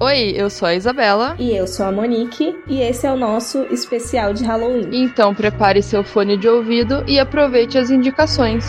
Oi, 0.00 0.32
eu 0.36 0.48
sou 0.48 0.68
a 0.68 0.76
Isabela. 0.76 1.34
E 1.40 1.56
eu 1.56 1.66
sou 1.66 1.84
a 1.84 1.90
Monique. 1.90 2.56
E 2.68 2.80
esse 2.80 3.04
é 3.04 3.10
o 3.10 3.16
nosso 3.16 3.64
especial 3.64 4.32
de 4.32 4.44
Halloween. 4.44 4.88
Então 4.92 5.34
prepare 5.34 5.82
seu 5.82 6.04
fone 6.04 6.36
de 6.36 6.48
ouvido 6.48 7.02
e 7.08 7.18
aproveite 7.18 7.76
as 7.76 7.90
indicações. 7.90 8.64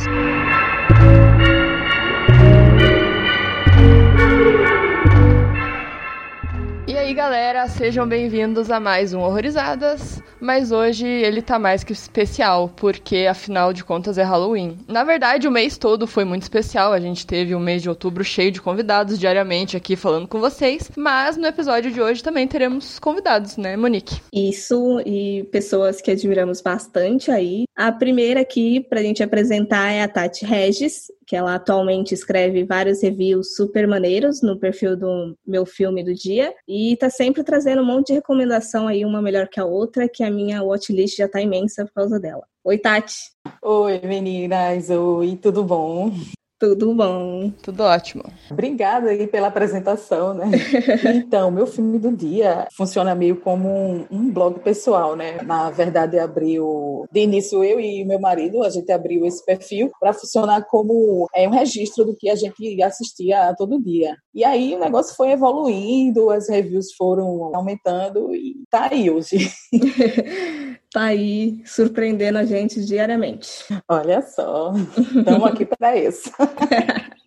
E 6.88 6.97
aí, 6.97 7.13
galera, 7.13 7.68
sejam 7.68 8.08
bem-vindos 8.08 8.72
a 8.72 8.80
mais 8.80 9.14
um 9.14 9.20
Horrorizadas. 9.20 10.24
Mas 10.40 10.71
hoje 10.71 11.06
ele 11.06 11.42
tá 11.42 11.60
mais 11.60 11.83
que 11.83 11.94
especial, 11.94 12.69
porque 12.76 13.28
afinal 13.29 13.74
de 13.74 13.83
contas 13.83 14.17
é 14.17 14.24
Halloween. 14.24 14.78
Na 14.87 15.04
verdade, 15.04 15.47
o 15.47 15.51
mês 15.51 15.78
todo 15.78 16.08
foi 16.08 16.23
muito 16.23 16.44
especial. 16.44 16.94
A 16.94 16.99
gente 16.99 17.26
teve 17.26 17.54
um 17.55 17.59
mês 17.59 17.81
de 17.81 17.90
outubro 17.90 18.23
cheio 18.23 18.52
de 18.52 18.62
convidados 18.62 19.20
diariamente 19.20 19.76
aqui 19.76 19.95
falando 19.95 20.27
com 20.27 20.40
vocês. 20.40 20.91
Mas 20.95 21.38
no 21.38 21.48
episódio 21.48 21.91
de 21.91 22.02
hoje 22.02 22.23
também 22.23 22.48
teremos 22.48 22.99
convidados, 22.99 23.58
né, 23.58 23.76
Monique? 23.76 24.22
Isso, 24.34 25.02
e 25.05 25.44
pessoas 25.52 26.02
que 26.02 26.12
admiramos 26.12 26.62
bastante 26.62 27.31
aí. 27.31 27.66
A 27.76 27.92
primeira 27.92 28.42
aqui 28.42 28.80
pra 28.80 29.02
gente 29.02 29.23
apresentar 29.23 29.92
é 29.92 30.03
a 30.03 30.08
Tati 30.08 30.45
Regis, 30.45 31.08
que 31.30 31.36
ela 31.36 31.56
atualmente 31.56 32.14
escreve 32.14 32.64
vários 32.64 33.03
reviews 33.03 33.56
super 33.56 33.88
maneiros 33.88 34.42
no 34.42 34.58
perfil 34.58 34.98
do 34.98 35.38
meu 35.45 35.64
filme 35.64 36.03
do 36.03 36.12
dia 36.12 36.52
e 36.67 36.98
tá 36.98 37.08
sempre 37.08 37.44
trazendo 37.44 37.84
um 37.84 37.86
monte 37.86 38.08
de 38.08 38.14
recomendação 38.14 38.88
aí, 38.88 39.06
uma 39.06 39.22
melhor 39.22 39.48
que 39.48 39.59
a 39.59 39.66
outra, 39.66 40.09
que 40.09 40.23
a 40.30 40.32
minha 40.32 40.64
watchlist 40.64 41.18
já 41.18 41.28
tá 41.28 41.42
imensa 41.42 41.86
por 41.86 41.94
causa 41.94 42.20
dela. 42.20 42.46
Oi, 42.64 42.78
Tati. 42.78 43.32
Oi, 43.62 44.00
meninas. 44.04 44.90
Oi, 44.90 45.36
tudo 45.42 45.64
bom? 45.64 46.12
Tudo 46.60 46.94
bom. 46.94 47.52
Tudo 47.64 47.84
ótimo. 47.84 48.24
Obrigada 48.52 49.12
aí 49.12 49.26
pela 49.28 49.48
apresentação, 49.48 50.34
né? 50.34 50.52
então, 51.16 51.50
meu 51.50 51.66
filme 51.66 51.98
do 51.98 52.12
dia 52.12 52.68
funciona 52.76 53.16
meio 53.16 53.38
como 53.38 53.70
um, 53.70 54.06
um, 54.12 54.30
blog 54.30 54.60
pessoal, 54.60 55.16
né? 55.16 55.42
Na 55.42 55.70
verdade, 55.72 56.20
abriu 56.20 57.06
de 57.09 57.22
início 57.22 57.64
eu 57.64 57.80
e 57.80 58.03
meu 58.03 58.20
marido, 58.20 58.62
a 58.62 58.70
gente 58.70 58.92
abriu 58.92 59.25
esse 59.25 59.44
perfil 59.46 59.90
para 60.02 60.12
funcionar 60.12 60.66
como 60.66 61.30
é 61.34 61.48
um 61.48 61.52
registro 61.52 62.03
do 62.03 62.14
que 62.14 62.30
a 62.30 62.36
gente 62.36 62.84
assistia 62.84 63.56
todo 63.58 63.81
dia. 63.81 64.18
E 64.40 64.45
aí 64.45 64.73
o 64.73 64.80
negócio 64.80 65.18
foi 65.18 65.32
evoluindo, 65.32 66.30
as 66.30 66.48
reviews 66.48 66.94
foram 66.94 67.54
aumentando 67.54 68.34
e 68.34 68.64
tá 68.70 68.88
aí 68.90 69.12
hoje. 69.12 69.52
tá 70.94 71.02
aí 71.08 71.62
surpreendendo 71.66 72.38
a 72.38 72.46
gente 72.46 72.86
diariamente. 72.86 73.66
Olha 73.86 74.22
só, 74.22 74.72
estamos 74.98 75.44
aqui 75.44 75.66
para 75.66 75.98
isso. 75.98 76.31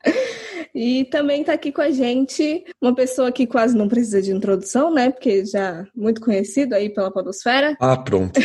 E 0.74 1.04
também 1.04 1.40
está 1.42 1.52
aqui 1.52 1.70
com 1.70 1.82
a 1.82 1.90
gente 1.90 2.64
uma 2.80 2.94
pessoa 2.94 3.30
que 3.30 3.46
quase 3.46 3.76
não 3.76 3.88
precisa 3.88 4.22
de 4.22 4.32
introdução, 4.32 4.92
né? 4.92 5.10
Porque 5.10 5.44
já 5.44 5.86
muito 5.94 6.20
conhecido 6.20 6.74
aí 6.74 6.88
pela 6.88 7.10
podosfera. 7.10 7.76
Ah, 7.80 7.96
pronto. 7.96 8.40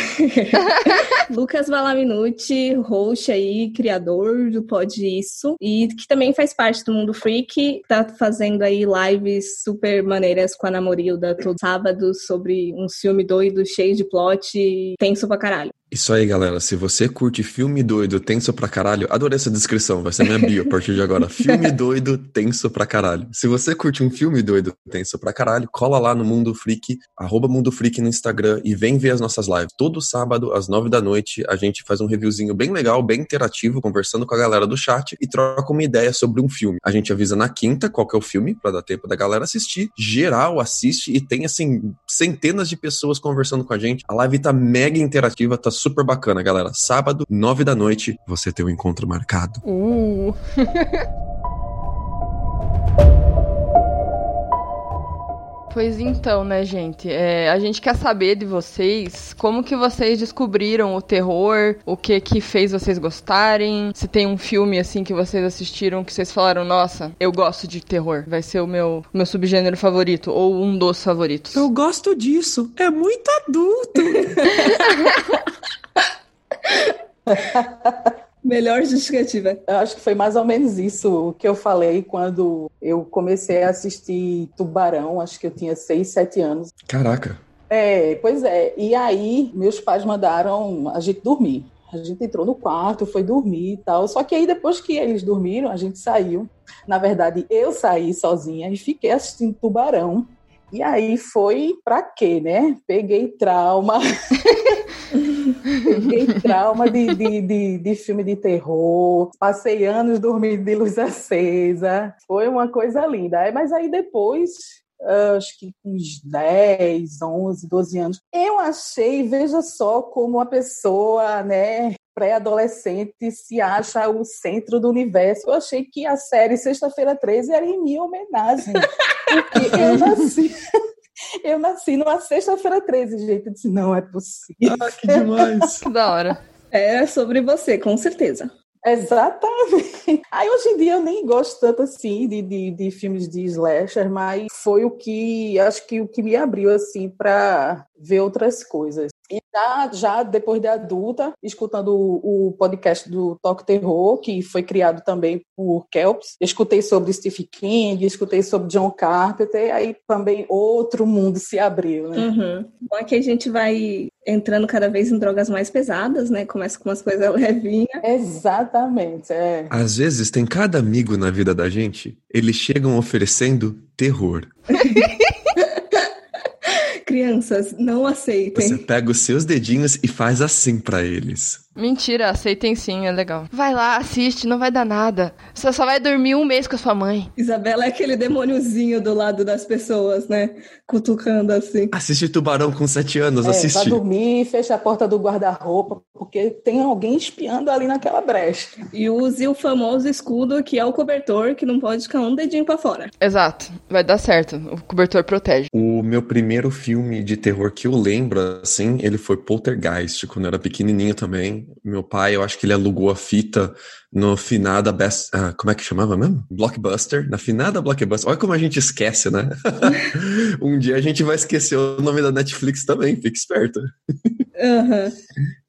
Lucas 1.30 1.68
Valaminuti, 1.68 2.74
host 2.76 3.32
aí, 3.32 3.72
criador 3.72 4.50
do 4.52 4.64
Pod 4.64 4.88
Isso, 4.98 5.56
e 5.62 5.88
que 5.88 6.08
também 6.08 6.34
faz 6.34 6.54
parte 6.54 6.84
do 6.84 6.94
Mundo 6.94 7.14
Freak, 7.14 7.82
tá 7.88 8.08
fazendo 8.18 8.62
aí 8.62 8.84
lives 8.86 9.62
super 9.64 10.04
maneiras 10.04 10.56
com 10.56 10.68
a 10.68 10.72
Namorilda 10.72 11.36
todo 11.36 11.58
sábado 11.60 12.14
sobre 12.14 12.74
um 12.74 12.88
filme 12.90 13.24
doido, 13.24 13.66
cheio 13.66 13.96
de 13.96 14.04
plot 14.04 14.58
e 14.58 14.96
tenso 14.98 15.28
pra 15.28 15.38
caralho. 15.38 15.72
Isso 15.90 16.12
aí, 16.12 16.26
galera. 16.26 16.60
Se 16.60 16.76
você 16.76 17.08
curte 17.08 17.42
filme 17.44 17.82
doido, 17.82 18.20
tenso 18.20 18.52
pra 18.52 18.68
caralho, 18.68 19.08
adorei 19.10 19.38
essa 19.38 19.50
descrição, 19.50 20.04
vai 20.04 20.12
ser 20.12 20.26
minha 20.26 20.38
bio 20.38 20.64
a 20.64 20.66
partir 20.66 20.94
de 20.94 21.02
agora. 21.02 21.30
Filme 21.30 21.72
doido, 21.72 22.18
tenso 22.18 22.70
pra 22.70 22.86
caralho. 22.86 23.26
Se 23.32 23.48
você 23.48 23.74
curte 23.74 24.04
um 24.04 24.12
filme 24.12 24.42
doido, 24.42 24.74
tenso 24.92 25.18
pra 25.18 25.32
caralho, 25.32 25.68
cola 25.72 25.98
lá 25.98 26.14
no 26.14 26.26
Mundo 26.26 26.54
Freak, 26.54 26.98
arroba 27.18 27.48
Mundo 27.48 27.72
Freak 27.72 28.02
no 28.02 28.10
Instagram 28.10 28.60
e 28.66 28.76
vem 28.76 28.98
ver 28.98 29.12
as 29.12 29.22
nossas 29.22 29.48
lives. 29.48 29.74
Todo 29.78 30.02
sábado, 30.02 30.52
às 30.52 30.68
nove 30.68 30.90
da 30.90 31.02
noite, 31.02 31.42
a 31.48 31.56
gente 31.56 31.84
faz 31.88 32.02
um 32.02 32.06
reviewzinho 32.06 32.54
bem 32.54 32.70
legal, 32.70 33.02
bem 33.02 33.22
interativo, 33.22 33.82
conversando 33.82 34.26
com 34.26 34.36
a 34.36 34.38
galera 34.38 34.68
do 34.68 34.76
chat 34.76 35.16
e 35.22 35.28
troca 35.28 35.72
uma 35.72 35.84
ideia 35.84 36.12
sobre 36.12 36.42
um 36.42 36.50
filme. 36.50 36.80
A 36.84 36.92
gente 36.92 37.14
avisa 37.14 37.36
na 37.36 37.48
quinta 37.48 37.90
qual 37.90 38.06
que 38.06 38.16
é 38.16 38.20
o 38.20 38.22
filme, 38.22 38.56
pra 38.56 38.72
dar 38.72 38.82
tempo 38.82 39.08
da 39.08 39.16
galera 39.16 39.46
assistir. 39.46 39.90
Geral 39.98 40.60
assiste 40.60 41.14
e 41.16 41.22
tem, 41.22 41.46
assim, 41.46 41.94
centenas 42.06 42.68
de 42.68 42.76
pessoas 42.76 43.20
conversando 43.20 43.64
com 43.64 43.74
a 43.74 43.80
gente. 43.80 44.04
A 44.06 44.14
live 44.14 44.38
tá 44.40 44.52
mega 44.52 45.00
interativa, 45.00 45.58
tá 45.58 45.72
super 45.78 46.04
bacana, 46.04 46.42
galera. 46.42 46.72
Sábado, 46.74 47.26
nove 47.30 47.64
da 47.64 47.76
noite, 47.76 48.20
você 48.28 48.52
tem 48.52 48.66
um 48.66 48.70
encontro 48.70 49.08
marcado. 49.08 49.62
Uh. 49.64 50.34
Pois 55.78 56.00
então, 56.00 56.44
né, 56.44 56.66
gente? 56.66 57.08
É, 57.08 57.52
a 57.52 57.60
gente 57.60 57.80
quer 57.80 57.96
saber 57.96 58.34
de 58.36 58.48
vocês 58.48 59.36
como 59.38 59.64
que 59.64 59.76
vocês 59.76 60.18
descobriram 60.18 60.96
o 60.96 61.02
terror, 61.04 61.76
o 61.86 61.96
que 61.96 62.20
que 62.20 62.42
fez 62.42 62.72
vocês 62.72 62.98
gostarem, 62.98 63.92
se 63.94 64.08
tem 64.08 64.26
um 64.26 64.40
filme 64.40 64.80
assim 64.80 65.04
que 65.04 65.14
vocês 65.14 65.46
assistiram 65.46 66.04
que 66.04 66.12
vocês 66.12 66.32
falaram, 66.32 66.66
nossa, 66.66 67.12
eu 67.20 67.32
gosto 67.32 67.68
de 67.68 67.80
terror, 67.80 68.24
vai 68.26 68.42
ser 68.42 68.60
o 68.60 68.66
meu, 68.66 69.06
meu 69.14 69.28
subgênero 69.28 69.78
favorito 69.78 70.32
ou 70.32 70.64
um 70.64 70.76
dos 70.76 71.04
favoritos. 71.04 71.56
Eu 71.56 71.70
gosto 71.70 72.16
disso, 72.16 72.72
é 72.76 72.90
muito 72.90 73.30
adulto. 73.46 74.02
Melhor 78.48 78.82
justificativa. 78.84 79.60
Eu 79.68 79.76
acho 79.76 79.96
que 79.96 80.02
foi 80.02 80.16
mais 80.16 80.38
ou 80.38 80.46
menos 80.46 80.80
isso 80.80 81.36
que 81.38 81.46
eu 81.46 81.54
falei 81.54 82.02
quando 82.02 82.72
eu 82.82 83.04
comecei 83.04 83.64
a 83.64 83.70
assistir 83.72 84.50
Tubarão, 84.56 85.20
acho 85.20 85.38
que 85.38 85.48
eu 85.48 85.52
tinha 85.52 85.76
6, 85.76 86.08
7 86.08 86.40
anos. 86.40 86.70
Caraca. 86.88 87.38
É, 87.70 88.16
pois 88.16 88.44
é. 88.46 88.74
E 88.78 88.96
aí, 88.96 89.52
meus 89.54 89.82
pais 89.82 90.06
mandaram 90.06 90.90
a 90.96 91.00
gente 91.02 91.20
dormir. 91.22 91.66
A 91.92 91.98
gente 91.98 92.24
entrou 92.24 92.46
no 92.46 92.56
quarto, 92.56 93.06
foi 93.06 93.22
dormir 93.22 93.74
e 93.74 93.78
tal. 93.78 94.08
Só 94.08 94.24
que 94.24 94.34
aí, 94.34 94.48
depois 94.48 94.80
que 94.80 94.98
eles 94.98 95.24
dormiram, 95.24 95.70
a 95.70 95.76
gente 95.76 96.00
saiu. 96.00 96.48
Na 96.88 96.98
verdade, 96.98 97.46
eu 97.50 97.74
saí 97.74 98.14
sozinha 98.14 98.70
e 98.70 98.78
fiquei 98.78 99.12
assistindo 99.12 99.58
Tubarão. 99.60 100.26
E 100.72 100.84
aí 100.84 101.18
foi 101.18 101.76
pra 101.84 102.04
quê, 102.04 102.42
né? 102.42 102.78
Peguei 102.86 103.30
trauma. 103.30 104.00
Peguei 105.84 106.28
trauma 106.42 106.90
de, 106.90 107.16
de, 107.16 107.42
de, 107.42 107.78
de, 107.78 107.96
filme 107.96 108.24
de 108.24 108.36
terror, 108.36 109.32
passei 109.40 109.86
anos 109.86 110.20
dormindo 110.20 110.64
de 110.64 110.76
luz 110.76 110.98
acesa, 110.98 112.14
foi 112.28 112.50
uma 112.50 112.68
coisa 112.68 113.06
linda. 113.06 113.50
Mas 113.54 113.72
aí 113.72 113.90
depois, 113.90 114.52
acho 115.38 115.58
que 115.58 115.72
com 115.82 115.96
uns 115.96 116.22
10, 116.22 117.22
11, 117.22 117.68
12 117.70 118.00
anos, 118.00 118.22
eu 118.34 118.60
achei, 118.60 119.24
veja 119.24 119.62
só 119.62 120.02
como 120.02 120.40
a 120.40 120.46
pessoa, 120.46 121.44
né, 121.44 121.94
pré-adolescente 122.18 123.30
se 123.30 123.62
acha 123.62 124.10
o 124.10 124.26
centro 124.26 124.80
do 124.80 124.90
universo. 124.90 125.48
Eu 125.48 125.54
achei 125.54 125.86
que 125.86 126.04
a 126.04 126.18
série 126.18 126.58
Sexta-feira 126.58 127.16
13 127.16 127.54
era 127.54 127.64
em 127.64 127.80
minha 127.80 128.02
homenagem. 128.02 128.74
Porque 128.74 129.70
eu 129.80 129.98
nasci. 130.00 130.56
Eu 131.44 131.58
nasci 131.58 131.98
numa 131.98 132.22
sexta-feira 132.22 132.80
13, 132.80 133.18
gente. 133.26 133.48
Eu 133.48 133.52
disse, 133.52 133.68
não 133.68 133.94
é 133.94 134.02
possível. 134.02 134.76
Ah, 134.80 134.92
que 134.92 135.08
demais. 135.08 135.78
que 135.82 135.90
da 135.90 136.12
hora. 136.12 136.40
É 136.70 137.08
sobre 137.08 137.42
você, 137.42 137.76
com 137.78 137.98
certeza. 137.98 138.52
Exatamente. 138.86 140.22
Aí 140.32 140.48
hoje 140.48 140.70
em 140.70 140.78
dia 140.78 140.94
eu 140.94 141.02
nem 141.02 141.26
gosto 141.26 141.60
tanto 141.60 141.82
assim 141.82 142.28
de, 142.28 142.44
de, 142.44 142.72
de, 142.72 142.92
filmes 142.92 143.28
de 143.28 143.44
slasher, 143.46 144.10
mas 144.10 144.46
foi 144.52 144.86
o 144.86 144.92
que 144.92 145.60
acho 145.60 145.86
que 145.88 146.00
o 146.00 146.08
que 146.08 146.22
me 146.22 146.36
abriu 146.36 146.70
assim 146.70 147.10
para 147.10 147.86
ver 148.00 148.22
outras 148.22 148.64
coisas. 148.64 149.10
E 149.32 149.42
já, 149.54 149.90
já 149.92 150.24
depois 150.24 150.62
de 150.62 150.68
adulta, 150.68 151.34
escutando 151.44 151.90
o, 151.90 152.48
o, 152.48 152.52
podcast 152.54 153.10
do 153.10 153.38
Toque 153.42 153.66
Terror, 153.66 154.18
que 154.20 154.42
foi 154.42 154.64
criado 154.64 155.04
também 155.04 155.42
por 155.56 155.88
Kelps, 155.92 156.36
escutei 156.40 156.82
sobre 156.82 157.12
Stephen 157.12 157.48
King, 157.52 158.06
escutei 158.06 158.42
sobre 158.42 158.70
John 158.70 158.90
Carpenter, 158.92 159.74
aí 159.74 159.96
também 160.08 160.46
outro 160.48 161.06
mundo 161.06 161.40
se 161.40 161.60
abriu, 161.60 162.10
né? 162.10 162.18
Uhum. 162.18 162.66
Bom, 162.90 162.98
aqui 162.98 163.16
a 163.16 163.22
gente 163.22 163.50
vai 163.50 164.08
entrando 164.26 164.68
cada 164.68 164.90
vez 164.90 165.12
em 165.12 165.18
drogas 165.18 165.50
mais 165.50 165.70
pesadas, 165.70 166.30
né? 166.30 166.46
Começa 166.46 166.78
com 166.80 166.90
umas 166.90 167.02
coisas 167.02 167.32
levinhas. 167.36 168.04
Exatamente, 168.04 169.32
é. 169.34 169.68
Às 169.70 169.98
vezes 169.98 170.30
tem 170.32 170.46
cada 170.46 170.80
amigo 170.80 171.18
na 171.18 171.32
vida 171.32 171.54
da 171.54 171.70
gente, 171.70 172.18
eles 172.34 172.56
chegam 172.56 172.98
oferecendo 172.98 173.78
terror. 173.96 174.48
Crianças, 177.32 177.76
não 177.78 178.06
aceitem. 178.08 178.68
Você 178.68 178.78
pega 178.78 179.12
os 179.12 179.20
seus 179.20 179.44
dedinhos 179.44 180.00
e 180.02 180.08
faz 180.08 180.42
assim 180.42 180.80
para 180.80 181.04
eles. 181.04 181.66
Mentira, 181.76 182.32
aceitem 182.32 182.74
sim, 182.74 183.06
é 183.06 183.12
legal. 183.12 183.46
Vai 183.52 183.72
lá, 183.72 183.98
assiste, 183.98 184.48
não 184.48 184.58
vai 184.58 184.72
dar 184.72 184.84
nada. 184.86 185.32
Você 185.54 185.72
só 185.72 185.86
vai 185.86 186.00
dormir 186.00 186.34
um 186.34 186.44
mês 186.44 186.66
com 186.68 186.76
a 186.76 186.80
sua 186.80 186.96
mãe. 186.96 187.32
Isabela 187.38 187.86
é 187.86 187.90
aquele 187.90 188.16
demôniozinho 188.16 189.00
do 189.00 189.14
lado 189.14 189.46
das 189.46 189.64
pessoas, 189.64 190.28
né? 190.28 190.56
Cutucando 190.88 191.54
assim. 191.54 191.88
Assiste 191.92 192.30
Tubarão 192.30 192.72
com 192.72 192.88
sete 192.88 193.20
anos, 193.20 193.46
É, 193.46 193.50
assiste. 193.52 193.76
vai 193.76 193.86
dormir, 193.86 194.46
fecha 194.46 194.74
a 194.74 194.78
porta 194.80 195.08
do 195.08 195.20
guarda-roupa, 195.20 196.02
porque 196.16 196.50
tem 196.50 196.82
alguém 196.82 197.16
espiando 197.16 197.70
ali 197.70 197.86
naquela 197.86 198.22
brecha. 198.22 198.70
E 198.92 199.08
use 199.08 199.48
o 199.48 199.54
famoso 199.54 200.08
escudo 200.10 200.64
que 200.64 200.80
é 200.80 200.86
o 200.86 200.92
cobertor, 200.94 201.54
que 201.54 201.66
não 201.66 201.80
pode 201.80 202.04
ficar 202.04 202.22
um 202.22 202.34
dedinho 202.34 202.66
pra 202.66 202.80
fora. 202.80 203.12
Exato, 203.22 203.72
vai 203.88 204.04
dar 204.04 204.18
certo. 204.18 204.56
O 204.56 204.82
cobertor 204.82 205.24
protege. 205.24 205.68
O 205.72 205.97
meu 206.08 206.24
primeiro 206.24 206.72
filme 206.72 207.24
de 207.24 207.38
terror 207.38 207.72
que 207.72 207.88
eu 207.88 207.96
lembro, 207.96 208.40
assim, 208.62 208.98
ele 209.02 209.18
foi 209.18 209.38
Poltergeist, 209.38 210.26
quando 210.28 210.46
eu 210.46 210.50
era 210.50 210.60
pequenininho 210.60 211.14
também. 211.14 211.68
Meu 211.84 212.04
pai, 212.04 212.36
eu 212.36 212.42
acho 212.42 212.58
que 212.58 212.66
ele 212.66 212.74
alugou 212.74 213.10
a 213.10 213.16
fita 213.16 213.74
no 214.12 214.38
finada 214.38 214.92
Best... 214.92 215.30
ah, 215.34 215.54
como 215.58 215.72
é 215.72 215.76
que 215.76 215.84
chamava 215.84 216.18
mesmo? 216.18 216.46
Blockbuster. 216.50 217.30
Na 217.30 217.38
finada 217.38 217.82
Blockbuster. 217.82 218.30
Olha 218.30 218.40
como 218.40 218.54
a 218.54 218.58
gente 218.58 218.80
esquece, 218.80 219.30
né? 219.30 219.50
um 220.62 220.80
dia 220.80 220.96
a 220.96 221.02
gente 221.02 221.22
vai 221.24 221.36
esquecer 221.36 221.76
o 221.76 222.02
nome 222.02 222.22
da 222.22 222.32
Netflix 222.32 222.86
também, 222.86 223.16
fique 223.16 223.38
esperto. 223.38 223.80
Aham. 224.60 225.12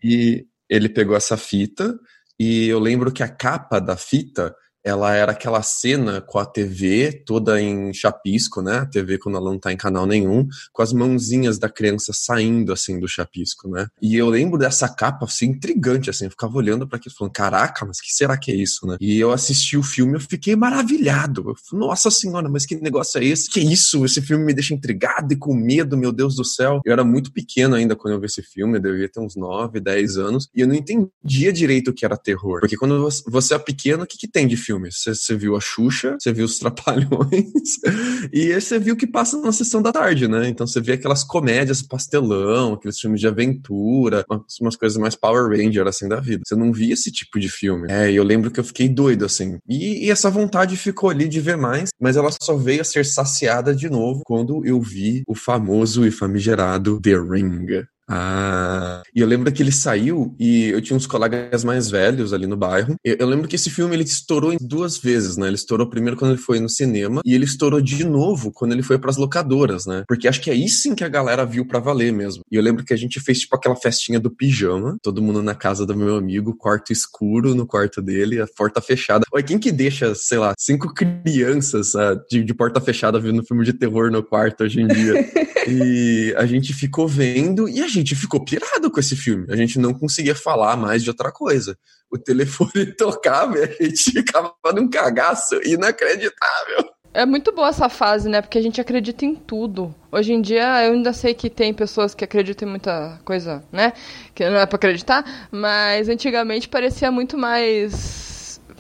E 0.03 0.47
ele 0.71 0.89
pegou 0.89 1.17
essa 1.17 1.37
fita 1.37 1.99
e 2.39 2.69
eu 2.69 2.79
lembro 2.79 3.11
que 3.11 3.23
a 3.23 3.29
capa 3.29 3.81
da 3.81 3.97
fita 3.97 4.55
ela 4.89 5.15
era 5.15 5.33
aquela 5.33 5.63
cena 5.63 6.21
com 6.21 6.39
a 6.39 6.47
TV 6.47 7.23
toda 7.27 7.61
em 7.61 7.93
chapisco, 7.93 8.63
né? 8.63 8.79
A 8.79 8.87
TV 8.87 9.19
quando 9.19 9.37
ela 9.37 9.51
não 9.51 9.59
tá 9.59 9.73
em 9.73 9.77
canal 9.77 10.07
nenhum, 10.07 10.47
com 10.73 10.83
as 10.83 10.93
mãozinhas 10.93 11.59
da 11.59 11.69
criança 11.69 12.13
saindo 12.15 12.73
assim 12.73 12.99
do 12.99 13.07
chapisco, 13.09 13.69
né? 13.69 13.87
E 14.01 14.17
eu 14.17 14.29
lembro 14.29 14.59
dessa 14.59 14.89
capa 14.89 15.25
assim 15.27 15.47
intrigante 15.47 16.11
assim, 16.11 16.25
eu 16.27 16.31
ficava 16.31 16.57
olhando 16.57 16.87
para 16.87 16.97
aquilo 16.99 17.15
falando, 17.17 17.33
caraca, 17.33 17.85
mas 17.87 18.01
que 18.01 18.13
será 18.13 18.37
que 18.37 18.51
é 18.51 18.55
isso, 18.55 18.87
né? 18.87 18.97
E 19.01 19.19
eu 19.19 19.33
assisti 19.33 19.77
o 19.77 19.83
filme, 19.83 20.15
eu 20.17 20.21
fiquei 20.21 20.55
maravilhado. 20.57 21.45
Eu 21.51 21.55
falei, 21.57 21.87
Nossa 21.87 22.11
senhora, 22.11 22.49
mas 22.49 22.65
que 22.65 22.75
negócio 22.77 23.21
é 23.21 23.25
esse? 23.25 23.51
Que 23.51 23.61
isso? 23.61 24.05
Esse 24.05 24.23
filme 24.23 24.45
me 24.45 24.55
deixa 24.55 24.75
intrigado 24.75 25.33
e 25.33 25.37
com 25.37 25.55
medo, 25.55 25.97
meu 25.97 26.13
Deus 26.13 26.37
do 26.37 26.45
céu. 26.45 26.81
Eu 26.85 26.93
era 26.93 27.05
muito 27.05 27.33
pequeno 27.33 27.75
ainda 27.75 27.95
quando 27.97 28.15
eu 28.15 28.21
vi 28.21 28.27
esse 28.27 28.43
filme, 28.43 28.79
eu 28.79 28.83
devia 28.83 29.09
ter 29.09 29.21
uns 29.21 29.37
9, 29.37 29.81
10 29.81 30.17
anos, 30.17 30.49
e 30.55 30.61
eu 30.61 30.69
não 30.69 30.75
entendia 30.75 31.53
direito 31.53 31.89
o 31.91 31.95
que 31.95 32.05
era 32.05 32.17
terror. 32.17 32.61
Porque 32.61 32.77
quando 32.77 33.01
você- 33.27 33.55
é 33.55 33.59
pequeno, 33.59 34.05
o 34.05 34.07
que, 34.07 34.19
que 34.19 34.29
tem 34.29 34.47
de 34.47 34.57
filme? 34.57 34.78
Você, 34.79 35.37
viu 35.37 35.57
a 35.57 35.61
Xuxa, 35.61 36.17
você 36.19 36.33
viu 36.33 36.45
os 36.45 36.59
Trapalhões, 36.69 37.79
e 38.33 38.53
você 38.59 38.79
viu 38.79 38.95
o 38.95 38.97
que 38.97 39.07
passa 39.07 39.41
na 39.41 39.53
sessão 39.53 39.81
da 39.81 39.93
tarde, 39.93 40.29
né? 40.29 40.49
Então 40.49 40.67
você 40.67 40.81
vê 40.81 40.93
aquelas 40.93 41.25
comédias 41.25 41.83
pastelão, 41.83 42.75
aqueles 42.75 42.99
filmes 42.99 43.21
de 43.21 43.29
aventura, 43.29 44.25
umas, 44.31 44.61
umas 44.61 44.77
coisas 44.77 44.99
mais 44.99 45.15
Power 45.15 45.49
Ranger, 45.51 45.87
assim, 45.87 46.09
da 46.09 46.21
vida. 46.21 46.43
Você 46.47 46.55
não 46.55 46.73
via 46.73 46.95
esse 46.95 47.11
tipo 47.11 47.39
de 47.39 47.49
filme. 47.49 47.87
É, 47.91 48.11
e 48.11 48.17
eu 48.17 48.25
lembro 48.25 48.51
que 48.51 48.61
eu 48.61 48.65
fiquei 48.65 48.89
doido, 48.89 49.25
assim. 49.25 49.59
E, 49.69 50.07
e 50.07 50.11
essa 50.11 50.31
vontade 50.31 50.77
ficou 50.77 51.11
ali 51.11 51.29
de 51.29 51.41
ver 51.41 51.57
mais, 51.57 51.91
mas 52.01 52.17
ela 52.17 52.31
só 52.43 52.57
veio 52.57 52.81
a 52.81 52.85
ser 52.85 53.05
saciada 53.05 53.75
de 53.75 53.89
novo 53.89 54.23
quando 54.25 54.65
eu 54.65 54.81
vi 54.81 55.23
o 55.27 55.35
famoso 55.35 56.07
e 56.07 56.11
famigerado 56.11 57.01
The 57.01 57.17
Ring. 57.17 57.85
Ah, 58.09 59.03
e 59.15 59.21
eu 59.21 59.27
lembro 59.27 59.53
que 59.53 59.63
ele 59.63 59.71
saiu 59.71 60.35
e 60.39 60.71
eu 60.71 60.81
tinha 60.81 60.97
uns 60.97 61.07
colegas 61.07 61.63
mais 61.63 61.91
velhos 61.91 62.33
ali 62.33 62.47
no 62.47 62.57
bairro. 62.57 62.97
Eu, 63.05 63.17
eu 63.21 63.27
lembro 63.27 63.47
que 63.47 63.57
esse 63.57 63.69
filme 63.69 63.95
ele 63.95 64.05
estourou 64.05 64.53
em 64.53 64.59
duas 64.61 64.97
vezes, 64.97 65.37
né? 65.37 65.47
Ele 65.47 65.57
estourou 65.57 65.89
primeiro 65.89 66.17
quando 66.17 66.33
ele 66.33 66.41
foi 66.41 66.59
no 66.59 66.69
cinema 66.69 67.21
e 67.25 67.35
ele 67.35 67.45
estourou 67.45 67.81
de 67.81 68.05
novo 68.05 68.51
quando 68.51 68.73
ele 68.73 68.83
foi 68.83 68.99
pras 68.99 69.17
locadoras, 69.17 69.85
né? 69.87 70.05
Porque 70.09 70.27
acho 70.27 70.41
que 70.41 70.51
é 70.51 70.55
aí 70.55 70.69
sim 70.69 70.95
que 70.95 71.05
a 71.05 71.09
galera 71.09 71.45
viu 71.45 71.67
pra 71.67 71.79
valer 71.79 72.13
mesmo. 72.13 72.43
E 72.51 72.57
eu 72.57 72.63
lembro 72.63 72.85
que 72.85 72.95
a 72.95 72.97
gente 72.97 73.21
fez 73.21 73.41
tipo 73.41 73.55
aquela 73.55 73.77
festinha 73.77 74.19
do 74.19 74.31
pijama, 74.31 74.97
todo 75.03 75.23
mundo 75.23 75.43
na 75.43 75.55
casa 75.55 75.85
do 75.85 75.97
meu 75.97 76.17
amigo, 76.17 76.57
quarto 76.57 76.93
escuro 76.93 77.55
no 77.55 77.67
quarto 77.67 78.01
dele, 78.01 78.41
a 78.41 78.47
porta 78.47 78.81
fechada. 78.81 79.25
Oi, 79.33 79.43
quem 79.43 79.59
que 79.59 79.71
deixa, 79.71 80.15
sei 80.15 80.39
lá, 80.39 80.55
cinco 80.59 80.95
crianças 80.95 81.95
ah, 81.95 82.15
de, 82.31 82.43
de 82.43 82.55
porta 82.55 82.81
fechada 82.81 83.21
vendo 83.21 83.45
filme 83.45 83.65
de 83.65 83.73
terror 83.73 84.11
no 84.11 84.23
quarto 84.23 84.65
hoje 84.65 84.81
em 84.81 84.87
dia? 84.87 85.15
E 85.71 86.35
a 86.39 86.47
gente 86.47 86.73
ficou 86.73 87.07
vendo 87.07 87.69
e 87.69 87.83
a 87.83 87.89
gente 87.89 87.98
ficou 88.15 88.45
pirado 88.45 88.91
com 88.91 89.01
esse 89.01 89.17
filme. 89.17 89.47
A 89.51 89.57
gente 89.57 89.79
não 89.79 89.95
conseguia 89.95 90.35
falar 90.35 90.77
mais 90.77 91.03
de 91.03 91.11
outra 91.11 91.31
coisa. 91.31 91.77
O 92.11 92.19
telefone 92.19 92.87
tocava 92.97 93.59
e 93.59 93.63
a 93.63 93.85
gente 93.85 94.11
ficava 94.13 94.55
num 94.75 94.89
cagaço 94.89 95.57
inacreditável. 95.65 96.91
É 97.13 97.25
muito 97.25 97.53
boa 97.53 97.69
essa 97.69 97.89
fase, 97.89 98.29
né? 98.29 98.41
Porque 98.41 98.59
a 98.59 98.63
gente 98.63 98.81
acredita 98.81 99.25
em 99.25 99.35
tudo. 99.35 99.95
Hoje 100.13 100.33
em 100.33 100.41
dia, 100.41 100.85
eu 100.85 100.93
ainda 100.93 101.13
sei 101.13 101.35
que 101.35 101.49
tem 101.49 101.73
pessoas 101.73 102.15
que 102.15 102.23
acreditam 102.23 102.69
em 102.69 102.71
muita 102.71 103.19
coisa, 103.25 103.65
né? 103.73 103.93
Que 104.35 104.49
não 104.49 104.59
é 104.59 104.67
pra 104.67 104.77
acreditar. 104.77 105.49
Mas 105.51 106.09
antigamente 106.09 106.69
parecia 106.69 107.11
muito 107.11 107.37
mais. 107.37 108.38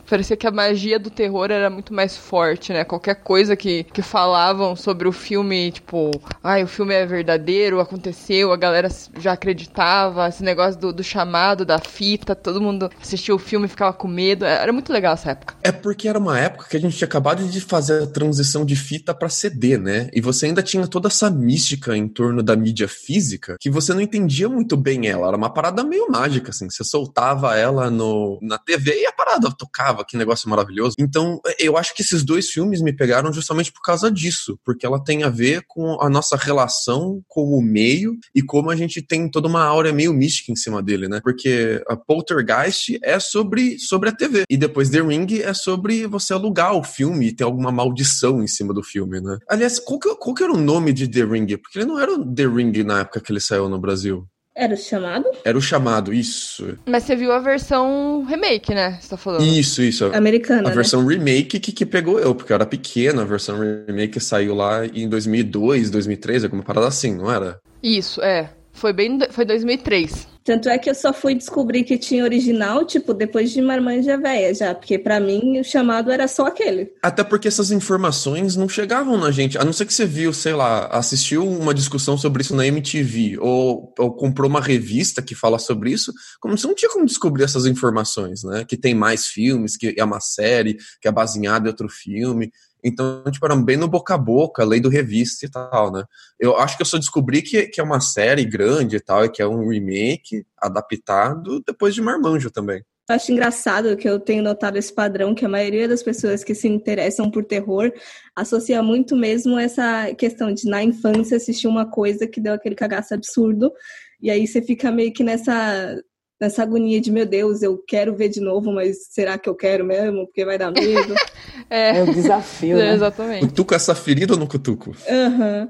Parecia 0.08 0.36
que 0.36 0.46
a 0.46 0.50
magia 0.50 0.98
do 0.98 1.10
terror 1.10 1.50
era 1.50 1.68
muito 1.68 1.92
mais 1.92 2.16
forte, 2.16 2.72
né? 2.72 2.84
Qualquer 2.84 3.16
coisa 3.16 3.56
que, 3.56 3.84
que 3.84 4.02
falavam 4.02 4.74
sobre 4.74 5.06
o 5.06 5.12
filme, 5.12 5.70
tipo, 5.70 6.10
ai, 6.42 6.64
o 6.64 6.66
filme 6.66 6.94
é 6.94 7.04
verdadeiro, 7.04 7.80
aconteceu, 7.80 8.52
a 8.52 8.56
galera 8.56 8.88
já 9.18 9.32
acreditava, 9.32 10.28
esse 10.28 10.42
negócio 10.42 10.80
do, 10.80 10.92
do 10.92 11.04
chamado, 11.04 11.64
da 11.64 11.78
fita, 11.78 12.34
todo 12.34 12.60
mundo 12.60 12.90
assistia 13.00 13.34
o 13.34 13.38
filme 13.38 13.66
e 13.66 13.68
ficava 13.68 13.92
com 13.92 14.08
medo. 14.08 14.44
Era 14.44 14.72
muito 14.72 14.92
legal 14.92 15.14
essa 15.14 15.32
época. 15.32 15.54
É 15.62 15.72
porque 15.72 16.08
era 16.08 16.18
uma 16.18 16.38
época 16.38 16.66
que 16.68 16.76
a 16.76 16.80
gente 16.80 16.96
tinha 16.96 17.06
acabado 17.06 17.46
de 17.46 17.60
fazer 17.60 18.02
a 18.02 18.06
transição 18.06 18.64
de 18.64 18.76
fita 18.76 19.14
pra 19.14 19.28
CD, 19.28 19.76
né? 19.76 20.08
E 20.12 20.20
você 20.20 20.46
ainda 20.46 20.62
tinha 20.62 20.86
toda 20.86 21.08
essa 21.08 21.30
mística 21.30 21.96
em 21.96 22.08
torno 22.08 22.42
da 22.42 22.56
mídia 22.56 22.88
física 22.88 23.56
que 23.60 23.70
você 23.70 23.92
não 23.92 24.00
entendia 24.00 24.48
muito 24.48 24.76
bem 24.76 25.06
ela. 25.06 25.28
Era 25.28 25.36
uma 25.36 25.52
parada 25.52 25.84
meio 25.84 26.10
mágica, 26.10 26.50
assim. 26.50 26.70
Você 26.70 26.84
soltava 26.84 27.56
ela 27.56 27.90
no, 27.90 28.38
na 28.40 28.58
TV 28.58 29.02
e 29.02 29.06
a 29.06 29.12
parada 29.12 29.50
tocava, 29.50 29.97
que 30.04 30.16
negócio 30.16 30.48
maravilhoso. 30.48 30.94
Então, 30.98 31.40
eu 31.58 31.76
acho 31.76 31.94
que 31.94 32.02
esses 32.02 32.24
dois 32.24 32.48
filmes 32.50 32.80
me 32.80 32.92
pegaram 32.92 33.32
justamente 33.32 33.72
por 33.72 33.82
causa 33.82 34.10
disso, 34.10 34.58
porque 34.64 34.86
ela 34.86 35.02
tem 35.02 35.22
a 35.22 35.28
ver 35.28 35.62
com 35.66 36.00
a 36.00 36.08
nossa 36.08 36.36
relação 36.36 37.22
com 37.28 37.56
o 37.56 37.62
meio 37.62 38.16
e 38.34 38.42
como 38.42 38.70
a 38.70 38.76
gente 38.76 39.02
tem 39.02 39.30
toda 39.30 39.48
uma 39.48 39.62
aura 39.62 39.92
meio 39.92 40.12
mística 40.12 40.52
em 40.52 40.56
cima 40.56 40.82
dele, 40.82 41.08
né? 41.08 41.20
Porque 41.22 41.82
a 41.88 41.96
Poltergeist 41.96 42.98
é 43.02 43.18
sobre, 43.18 43.78
sobre 43.78 44.08
a 44.08 44.12
TV. 44.12 44.44
E 44.48 44.56
depois 44.56 44.90
The 44.90 45.00
Ring 45.00 45.40
é 45.40 45.54
sobre 45.54 46.06
você 46.06 46.32
alugar 46.32 46.74
o 46.74 46.82
filme 46.82 47.28
e 47.28 47.32
ter 47.32 47.44
alguma 47.44 47.70
maldição 47.70 48.42
em 48.42 48.46
cima 48.46 48.72
do 48.74 48.82
filme, 48.82 49.20
né? 49.20 49.38
Aliás, 49.48 49.78
qual 49.78 49.98
que, 49.98 50.14
qual 50.16 50.34
que 50.34 50.42
era 50.42 50.52
o 50.52 50.60
nome 50.60 50.92
de 50.92 51.08
The 51.08 51.24
Ring? 51.24 51.46
Porque 51.56 51.78
ele 51.78 51.86
não 51.86 51.98
era 51.98 52.12
o 52.12 52.34
The 52.34 52.46
Ring 52.46 52.84
na 52.84 53.00
época 53.00 53.20
que 53.20 53.32
ele 53.32 53.40
saiu 53.40 53.68
no 53.68 53.78
Brasil. 53.78 54.26
Era 54.58 54.74
o 54.74 54.76
chamado? 54.76 55.24
Era 55.44 55.56
o 55.56 55.62
chamado, 55.62 56.12
isso. 56.12 56.76
Mas 56.84 57.04
você 57.04 57.14
viu 57.14 57.30
a 57.30 57.38
versão 57.38 58.24
remake, 58.28 58.74
né? 58.74 58.98
Você 59.00 59.10
tá 59.10 59.16
falando. 59.16 59.44
Isso, 59.44 59.80
isso. 59.80 60.06
Americana, 60.06 60.62
A 60.62 60.70
né? 60.70 60.74
versão 60.74 61.06
remake 61.06 61.60
que, 61.60 61.70
que 61.70 61.86
pegou 61.86 62.18
eu, 62.18 62.34
porque 62.34 62.52
eu 62.52 62.56
era 62.56 62.66
pequena, 62.66 63.22
a 63.22 63.24
versão 63.24 63.56
remake 63.86 64.18
saiu 64.18 64.56
lá 64.56 64.84
em 64.84 65.08
2002, 65.08 65.90
2003, 65.90 66.42
alguma 66.42 66.64
parada 66.64 66.88
assim, 66.88 67.14
não 67.14 67.30
era? 67.30 67.60
Isso, 67.80 68.20
é. 68.20 68.50
Foi 68.72 68.92
bem. 68.92 69.18
Foi 69.30 69.44
2003. 69.44 70.26
Tanto 70.48 70.70
é 70.70 70.78
que 70.78 70.88
eu 70.88 70.94
só 70.94 71.12
fui 71.12 71.34
descobrir 71.34 71.84
que 71.84 71.98
tinha 71.98 72.24
original, 72.24 72.82
tipo, 72.82 73.12
depois 73.12 73.50
de 73.50 73.60
Marmanja 73.60 74.16
Véia 74.16 74.54
já. 74.54 74.74
Porque 74.74 74.98
pra 74.98 75.20
mim 75.20 75.60
o 75.60 75.62
chamado 75.62 76.10
era 76.10 76.26
só 76.26 76.46
aquele. 76.46 76.90
Até 77.02 77.22
porque 77.22 77.48
essas 77.48 77.70
informações 77.70 78.56
não 78.56 78.66
chegavam 78.66 79.18
na 79.18 79.30
gente. 79.30 79.58
A 79.58 79.64
não 79.64 79.74
ser 79.74 79.84
que 79.84 79.92
você 79.92 80.06
viu, 80.06 80.32
sei 80.32 80.54
lá, 80.54 80.86
assistiu 80.86 81.46
uma 81.46 81.74
discussão 81.74 82.16
sobre 82.16 82.40
isso 82.40 82.56
na 82.56 82.66
MTV 82.66 83.36
ou, 83.38 83.92
ou 83.98 84.10
comprou 84.16 84.48
uma 84.48 84.62
revista 84.62 85.20
que 85.20 85.34
fala 85.34 85.58
sobre 85.58 85.90
isso, 85.90 86.14
como 86.40 86.56
você 86.56 86.66
não 86.66 86.74
tinha 86.74 86.90
como 86.90 87.04
descobrir 87.04 87.44
essas 87.44 87.66
informações, 87.66 88.42
né? 88.42 88.64
Que 88.66 88.78
tem 88.78 88.94
mais 88.94 89.26
filmes, 89.26 89.76
que 89.76 89.94
é 89.98 90.02
uma 90.02 90.18
série, 90.18 90.78
que 91.02 91.08
é 91.08 91.12
baseada 91.12 91.66
em 91.66 91.70
outro 91.70 91.90
filme. 91.90 92.50
Então, 92.82 93.22
tipo, 93.30 93.44
era 93.44 93.56
bem 93.56 93.76
no 93.76 93.88
boca 93.88 94.14
a 94.14 94.18
boca, 94.18 94.64
lendo 94.64 94.88
revista 94.88 95.46
e 95.46 95.50
tal, 95.50 95.92
né? 95.92 96.04
Eu 96.38 96.56
acho 96.56 96.76
que 96.76 96.82
eu 96.82 96.86
só 96.86 96.98
descobri 96.98 97.42
que, 97.42 97.66
que 97.66 97.80
é 97.80 97.84
uma 97.84 98.00
série 98.00 98.44
grande 98.44 98.96
e 98.96 99.00
tal, 99.00 99.24
e 99.24 99.28
que 99.28 99.42
é 99.42 99.46
um 99.46 99.68
remake 99.68 100.44
adaptado 100.56 101.62
depois 101.66 101.94
de 101.94 102.02
Marmanjo 102.02 102.50
também. 102.50 102.82
Eu 103.08 103.14
acho 103.14 103.32
engraçado 103.32 103.96
que 103.96 104.06
eu 104.08 104.20
tenho 104.20 104.42
notado 104.42 104.76
esse 104.76 104.92
padrão 104.92 105.34
que 105.34 105.44
a 105.44 105.48
maioria 105.48 105.88
das 105.88 106.02
pessoas 106.02 106.44
que 106.44 106.54
se 106.54 106.68
interessam 106.68 107.30
por 107.30 107.42
terror 107.42 107.90
associa 108.36 108.82
muito 108.82 109.16
mesmo 109.16 109.58
essa 109.58 110.14
questão 110.14 110.52
de 110.52 110.68
na 110.68 110.84
infância 110.84 111.38
assistir 111.38 111.68
uma 111.68 111.90
coisa 111.90 112.26
que 112.26 112.38
deu 112.38 112.52
aquele 112.52 112.74
cagaço 112.74 113.14
absurdo 113.14 113.72
e 114.20 114.30
aí 114.30 114.46
você 114.46 114.60
fica 114.60 114.90
meio 114.90 115.12
que 115.12 115.24
nessa 115.24 115.98
nessa 116.40 116.62
agonia 116.62 117.00
de 117.00 117.10
meu 117.10 117.26
Deus, 117.26 117.62
eu 117.62 117.78
quero 117.78 118.14
ver 118.14 118.28
de 118.28 118.40
novo, 118.40 118.72
mas 118.72 119.06
será 119.10 119.36
que 119.38 119.48
eu 119.48 119.54
quero 119.54 119.84
mesmo? 119.84 120.26
Porque 120.26 120.44
vai 120.44 120.58
dar 120.58 120.70
medo. 120.70 121.14
É, 121.70 121.98
É 121.98 122.02
o 122.02 122.14
desafio, 122.14 122.78
é, 122.78 122.84
né? 122.88 122.94
exatamente. 122.94 123.46
Cutuca 123.46 123.76
essa 123.76 123.94
ferida 123.94 124.32
ou 124.32 124.38
não 124.38 124.46
cutuco? 124.46 124.96
Aham. 125.06 125.68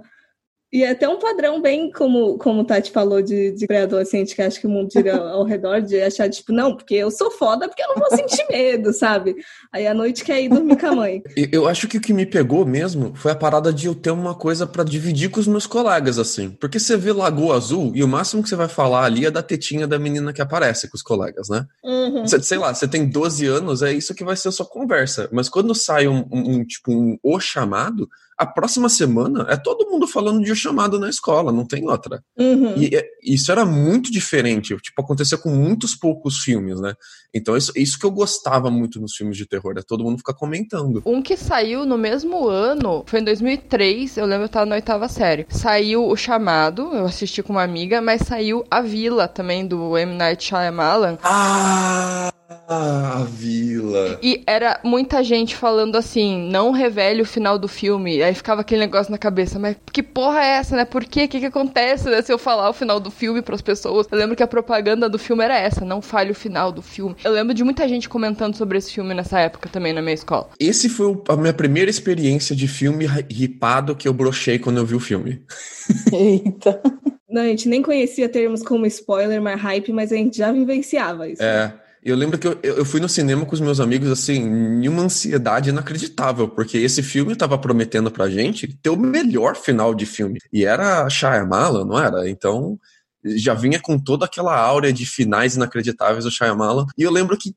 E 0.71 0.85
é 0.85 0.91
até 0.91 1.09
um 1.09 1.19
padrão 1.19 1.63
bem 1.63 1.91
como, 1.91 2.37
como 2.37 2.61
o 2.61 2.65
Tati 2.65 2.91
falou 2.91 3.23
de, 3.23 3.53
de 3.53 3.67
pré-adolescente, 3.67 4.35
que 4.35 4.43
acho 4.43 4.61
que 4.61 4.67
o 4.67 4.71
mundo 4.71 4.91
gira 4.93 5.17
ao 5.33 5.43
redor, 5.45 5.81
de 5.81 6.01
achar, 6.01 6.29
tipo, 6.29 6.53
não, 6.53 6.77
porque 6.77 6.95
eu 6.95 7.11
sou 7.11 7.31
foda, 7.31 7.69
porque 7.69 7.83
eu 7.83 7.89
não 7.89 7.97
vou 7.97 8.11
sentir 8.11 8.45
medo, 8.51 8.93
sabe? 8.93 9.37
Aí 9.73 9.87
à 9.87 9.95
noite 9.95 10.23
quer 10.23 10.43
ir 10.43 10.51
dormir 10.51 10.79
com 10.79 10.87
a 10.87 10.95
mãe. 10.95 11.23
Eu 11.51 11.67
acho 11.67 11.89
que 11.89 11.97
o 11.97 12.01
que 12.01 12.13
me 12.13 12.27
pegou 12.27 12.67
mesmo 12.67 13.15
foi 13.15 13.33
a 13.33 13.37
parada 13.37 13.73
de 13.73 13.87
eu 13.87 13.95
ter 13.95 14.11
uma 14.11 14.35
coisa 14.35 14.67
para 14.67 14.85
dividir 14.85 15.31
com 15.31 15.41
os 15.41 15.47
meus 15.47 15.67
colegas, 15.67 16.19
assim. 16.19 16.51
Porque 16.51 16.79
você 16.79 16.97
vê 16.97 17.13
Lagoa 17.13 17.57
Azul 17.57 17.93
e 17.95 18.05
o 18.05 18.09
máximo 18.09 18.43
que 18.43 18.49
você 18.49 18.57
vai 18.57 18.69
falar 18.69 19.05
ali 19.05 19.25
é 19.25 19.31
da 19.31 19.43
tetinha 19.43 19.87
da 19.87 19.99
menina 19.99 20.35
que 20.35 20.43
aparece 20.43 20.89
com 20.89 20.97
os 20.97 21.03
colegas, 21.03 21.49
né? 21.49 21.65
Uhum. 21.83 22.27
Sei 22.27 22.59
lá, 22.59 22.75
você 22.75 22.87
tem 22.87 23.09
12 23.09 23.47
anos, 23.47 23.83
é 23.83 23.93
isso 23.93 24.15
que 24.15 24.25
vai 24.25 24.37
ser 24.37 24.49
a 24.49 24.53
sua 24.53 24.67
conversa. 24.67 25.29
Mas 25.33 25.49
quando 25.49 25.75
sai 25.75 26.07
um, 26.07 26.27
um, 26.31 26.57
um 26.57 26.65
tipo, 26.65 26.93
um 26.93 27.17
O 27.23 27.41
chamado, 27.41 28.09
a 28.39 28.47
próxima 28.47 28.89
semana 28.89 29.47
é 29.51 29.57
todo 29.57 29.91
mundo 29.91 30.07
falando 30.07 30.45
de 30.45 30.53
O 30.53 30.57
Chamado 30.57 30.99
na 30.99 31.11
escola, 31.11 31.51
não 31.51 31.67
tem 31.67 31.89
outra. 31.89 32.23
Uhum. 32.39 32.75
E, 32.77 32.95
e 32.95 33.35
isso 33.35 33.51
era 33.51 33.67
muito 33.67 34.13
diferente, 34.13 34.77
tipo, 34.77 35.03
acontecia 35.03 35.37
com 35.37 35.51
muitos 35.51 35.97
poucos 35.97 36.39
filmes, 36.39 36.81
né? 36.81 36.95
Então 37.35 37.57
isso, 37.57 37.73
isso 37.75 37.99
que 37.99 38.07
eu 38.07 38.11
gostava 38.11 38.71
muito 38.71 39.01
nos 39.01 39.15
filmes 39.15 39.37
de 39.37 39.47
terror, 39.47 39.75
é 39.77 39.83
todo 39.83 40.05
mundo 40.05 40.19
ficar 40.19 40.35
comentando. 40.35 41.03
Um 41.05 41.21
que 41.21 41.37
saiu 41.37 41.85
no 41.85 41.99
mesmo 41.99 42.49
ano, 42.49 43.03
foi 43.07 43.21
em 43.21 43.25
2003, 43.25 44.17
eu 44.17 44.27
lembro 44.27 44.49
que 44.49 44.51
eu 44.51 44.53
tava 44.53 44.67
na 44.67 44.77
oitava 44.77 45.09
série. 45.09 45.47
Saiu 45.49 46.07
O 46.07 46.17
Chamado, 46.17 46.95
eu 46.95 47.07
assisti 47.07 47.43
com 47.43 47.53
uma 47.53 47.65
amiga, 47.65 48.01
mas 48.01 48.23
saiu 48.23 48.65
A 48.71 48.81
Vila 48.81 49.27
também, 49.27 49.67
do 49.67 49.99
M. 49.99 50.15
Night 50.15 50.45
Shyamalan. 50.45 51.19
Ah! 51.25 52.31
Ah, 52.49 53.19
a 53.19 53.25
vila. 53.25 54.19
E 54.23 54.43
era 54.47 54.81
muita 54.83 55.23
gente 55.23 55.55
falando 55.55 55.97
assim, 55.97 56.49
não 56.51 56.71
revele 56.71 57.21
o 57.21 57.27
final 57.27 57.59
do 57.59 57.69
filme. 57.69 58.23
Aí 58.23 58.35
ficava 58.35 58.63
aquele 58.63 58.81
negócio 58.81 59.11
na 59.11 59.19
cabeça, 59.19 59.59
mas 59.59 59.77
que 59.93 60.03
porra 60.03 60.41
é 60.41 60.49
essa, 60.57 60.75
né? 60.75 60.87
Por 60.87 61.05
quê? 61.05 61.25
O 61.25 61.29
que, 61.29 61.41
que 61.41 61.47
acontece 61.47 62.09
né, 62.09 62.23
se 62.23 62.33
eu 62.33 62.39
falar 62.39 62.71
o 62.71 62.73
final 62.73 62.99
do 62.99 63.11
filme 63.11 63.43
para 63.43 63.55
as 63.55 63.61
pessoas? 63.61 64.07
Eu 64.11 64.17
lembro 64.17 64.35
que 64.35 64.43
a 64.43 64.47
propaganda 64.47 65.11
do 65.11 65.19
filme 65.19 65.45
era 65.45 65.59
essa, 65.59 65.85
não 65.85 66.01
fale 66.01 66.31
o 66.31 66.35
final 66.35 66.73
do 66.73 66.81
filme. 66.81 67.17
Eu 67.23 67.33
lembro 67.33 67.53
de 67.53 67.63
muita 67.63 67.87
gente 67.87 68.09
comentando 68.09 68.57
sobre 68.57 68.79
esse 68.79 68.93
filme 68.93 69.13
nessa 69.13 69.39
época 69.41 69.69
também 69.69 69.93
na 69.93 70.01
minha 70.01 70.15
escola. 70.15 70.49
Esse 70.59 70.89
foi 70.89 71.21
a 71.29 71.37
minha 71.37 71.53
primeira 71.53 71.91
experiência 71.91 72.57
de 72.57 72.67
filme 72.67 73.07
ripado 73.31 73.95
que 73.95 74.09
eu 74.09 74.13
brochei 74.15 74.59
quando 74.59 74.79
eu 74.79 74.87
vi 74.87 74.95
o 74.95 75.01
filme. 75.01 75.43
Eita. 76.11 76.81
Não, 77.29 77.43
a 77.43 77.47
gente 77.47 77.69
nem 77.69 77.83
conhecia 77.83 78.27
termos 78.27 78.63
como 78.63 78.87
spoiler, 78.87 79.43
mais 79.43 79.61
hype, 79.61 79.93
mas 79.93 80.11
a 80.13 80.17
gente 80.17 80.39
já 80.39 80.51
vivenciava 80.51 81.29
isso. 81.29 81.43
É. 81.43 81.75
Eu 82.03 82.17
lembro 82.17 82.39
que 82.39 82.47
eu, 82.47 82.59
eu 82.63 82.85
fui 82.85 83.01
no 83.01 83.09
cinema 83.09 83.45
com 83.45 83.55
os 83.55 83.61
meus 83.61 83.81
amigos, 83.81 84.11
assim, 84.11 84.37
em 84.37 84.89
uma 84.89 85.03
ansiedade 85.03 85.71
inacreditável, 85.71 86.49
porque 86.49 86.79
esse 86.79 87.03
filme 87.03 87.33
estava 87.33 87.59
prometendo 87.59 88.11
pra 88.11 88.31
gente 88.31 88.69
ter 88.83 88.91
o 88.91 88.97
melhor 88.97 89.57
final 89.57 89.95
de 89.95 90.07
filme. 90.07 90.39
E 90.53 90.65
era 90.65 91.09
Shyamalan, 91.09 91.85
não 91.85 91.99
era? 91.99 92.29
Então, 92.29 92.79
já 93.25 93.55
vinha 93.55 93.81
com 93.81 93.99
toda 93.99 94.25
aquela 94.25 94.57
áurea 94.57 94.93
de 94.93 95.05
finais 95.05 95.57
inacreditáveis 95.57 96.25
do 96.25 96.31
Shyamalan. 96.31 96.87
E 96.97 97.03
eu 97.03 97.11
lembro 97.11 97.37
que 97.37 97.55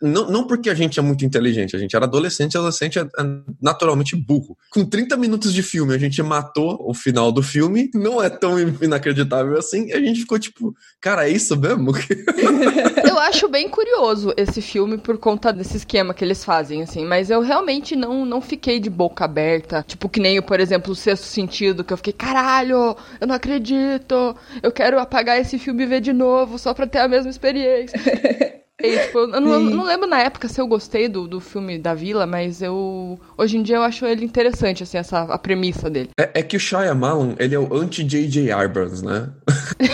não, 0.00 0.30
não 0.30 0.46
porque 0.46 0.68
a 0.68 0.74
gente 0.74 0.98
é 0.98 1.02
muito 1.02 1.24
inteligente, 1.24 1.74
a 1.74 1.78
gente 1.78 1.94
era 1.96 2.04
adolescente, 2.04 2.56
adolescente 2.56 2.98
é, 2.98 3.02
é 3.02 3.24
naturalmente 3.60 4.16
burro. 4.16 4.56
Com 4.70 4.84
30 4.84 5.16
minutos 5.16 5.52
de 5.52 5.62
filme, 5.62 5.94
a 5.94 5.98
gente 5.98 6.22
matou 6.22 6.78
o 6.86 6.92
final 6.92 7.32
do 7.32 7.42
filme, 7.42 7.90
não 7.94 8.22
é 8.22 8.28
tão 8.28 8.58
inacreditável 8.82 9.56
assim, 9.58 9.86
e 9.88 9.92
a 9.92 10.00
gente 10.00 10.20
ficou 10.20 10.38
tipo, 10.38 10.74
cara, 11.00 11.28
é 11.28 11.32
isso 11.32 11.56
mesmo? 11.56 11.92
eu 13.12 13.18
acho 13.18 13.48
bem 13.48 13.68
curioso 13.68 14.32
esse 14.36 14.62
filme 14.62 14.96
por 14.96 15.18
conta 15.18 15.52
desse 15.52 15.76
esquema 15.76 16.14
que 16.14 16.24
eles 16.24 16.44
fazem, 16.44 16.82
assim, 16.82 17.04
mas 17.04 17.28
eu 17.28 17.40
realmente 17.40 17.94
não, 17.94 18.24
não 18.24 18.40
fiquei 18.40 18.80
de 18.80 18.88
boca 18.88 19.24
aberta, 19.24 19.84
tipo 19.86 20.08
que 20.08 20.18
nem, 20.18 20.40
por 20.40 20.58
exemplo, 20.58 20.92
o 20.92 20.96
Sexto 20.96 21.24
Sentido, 21.24 21.84
que 21.84 21.92
eu 21.92 21.96
fiquei, 21.96 22.12
caralho, 22.12 22.96
eu 23.20 23.26
não 23.26 23.34
acredito, 23.34 24.34
eu 24.62 24.72
quero 24.72 24.98
apagar 24.98 25.38
esse 25.38 25.58
filme 25.58 25.82
e 25.82 25.86
ver 25.86 26.00
de 26.00 26.12
novo, 26.12 26.58
só 26.58 26.72
pra 26.72 26.86
ter 26.86 26.98
a 27.00 27.08
mesma 27.08 27.30
experiência. 27.30 27.98
E, 28.82 28.98
tipo, 28.98 29.18
eu 29.18 29.40
não, 29.40 29.60
não, 29.60 29.84
lembro 29.84 30.08
na 30.08 30.20
época 30.20 30.48
se 30.48 30.60
eu 30.60 30.66
gostei 30.66 31.08
do, 31.08 31.28
do 31.28 31.40
filme 31.40 31.78
da 31.78 31.94
Vila, 31.94 32.26
mas 32.26 32.60
eu. 32.60 33.18
Hoje 33.38 33.56
em 33.56 33.62
dia 33.62 33.76
eu 33.76 33.82
acho 33.82 34.04
ele 34.04 34.24
interessante, 34.24 34.82
assim, 34.82 34.98
essa, 34.98 35.22
a 35.22 35.38
premissa 35.38 35.88
dele. 35.88 36.10
É, 36.18 36.40
é 36.40 36.42
que 36.42 36.56
o 36.56 36.60
Shyamalan, 36.60 37.36
ele 37.38 37.54
é 37.54 37.58
o 37.58 37.74
anti-J.J. 37.74 38.50
Abrams, 38.50 39.04
né? 39.04 39.30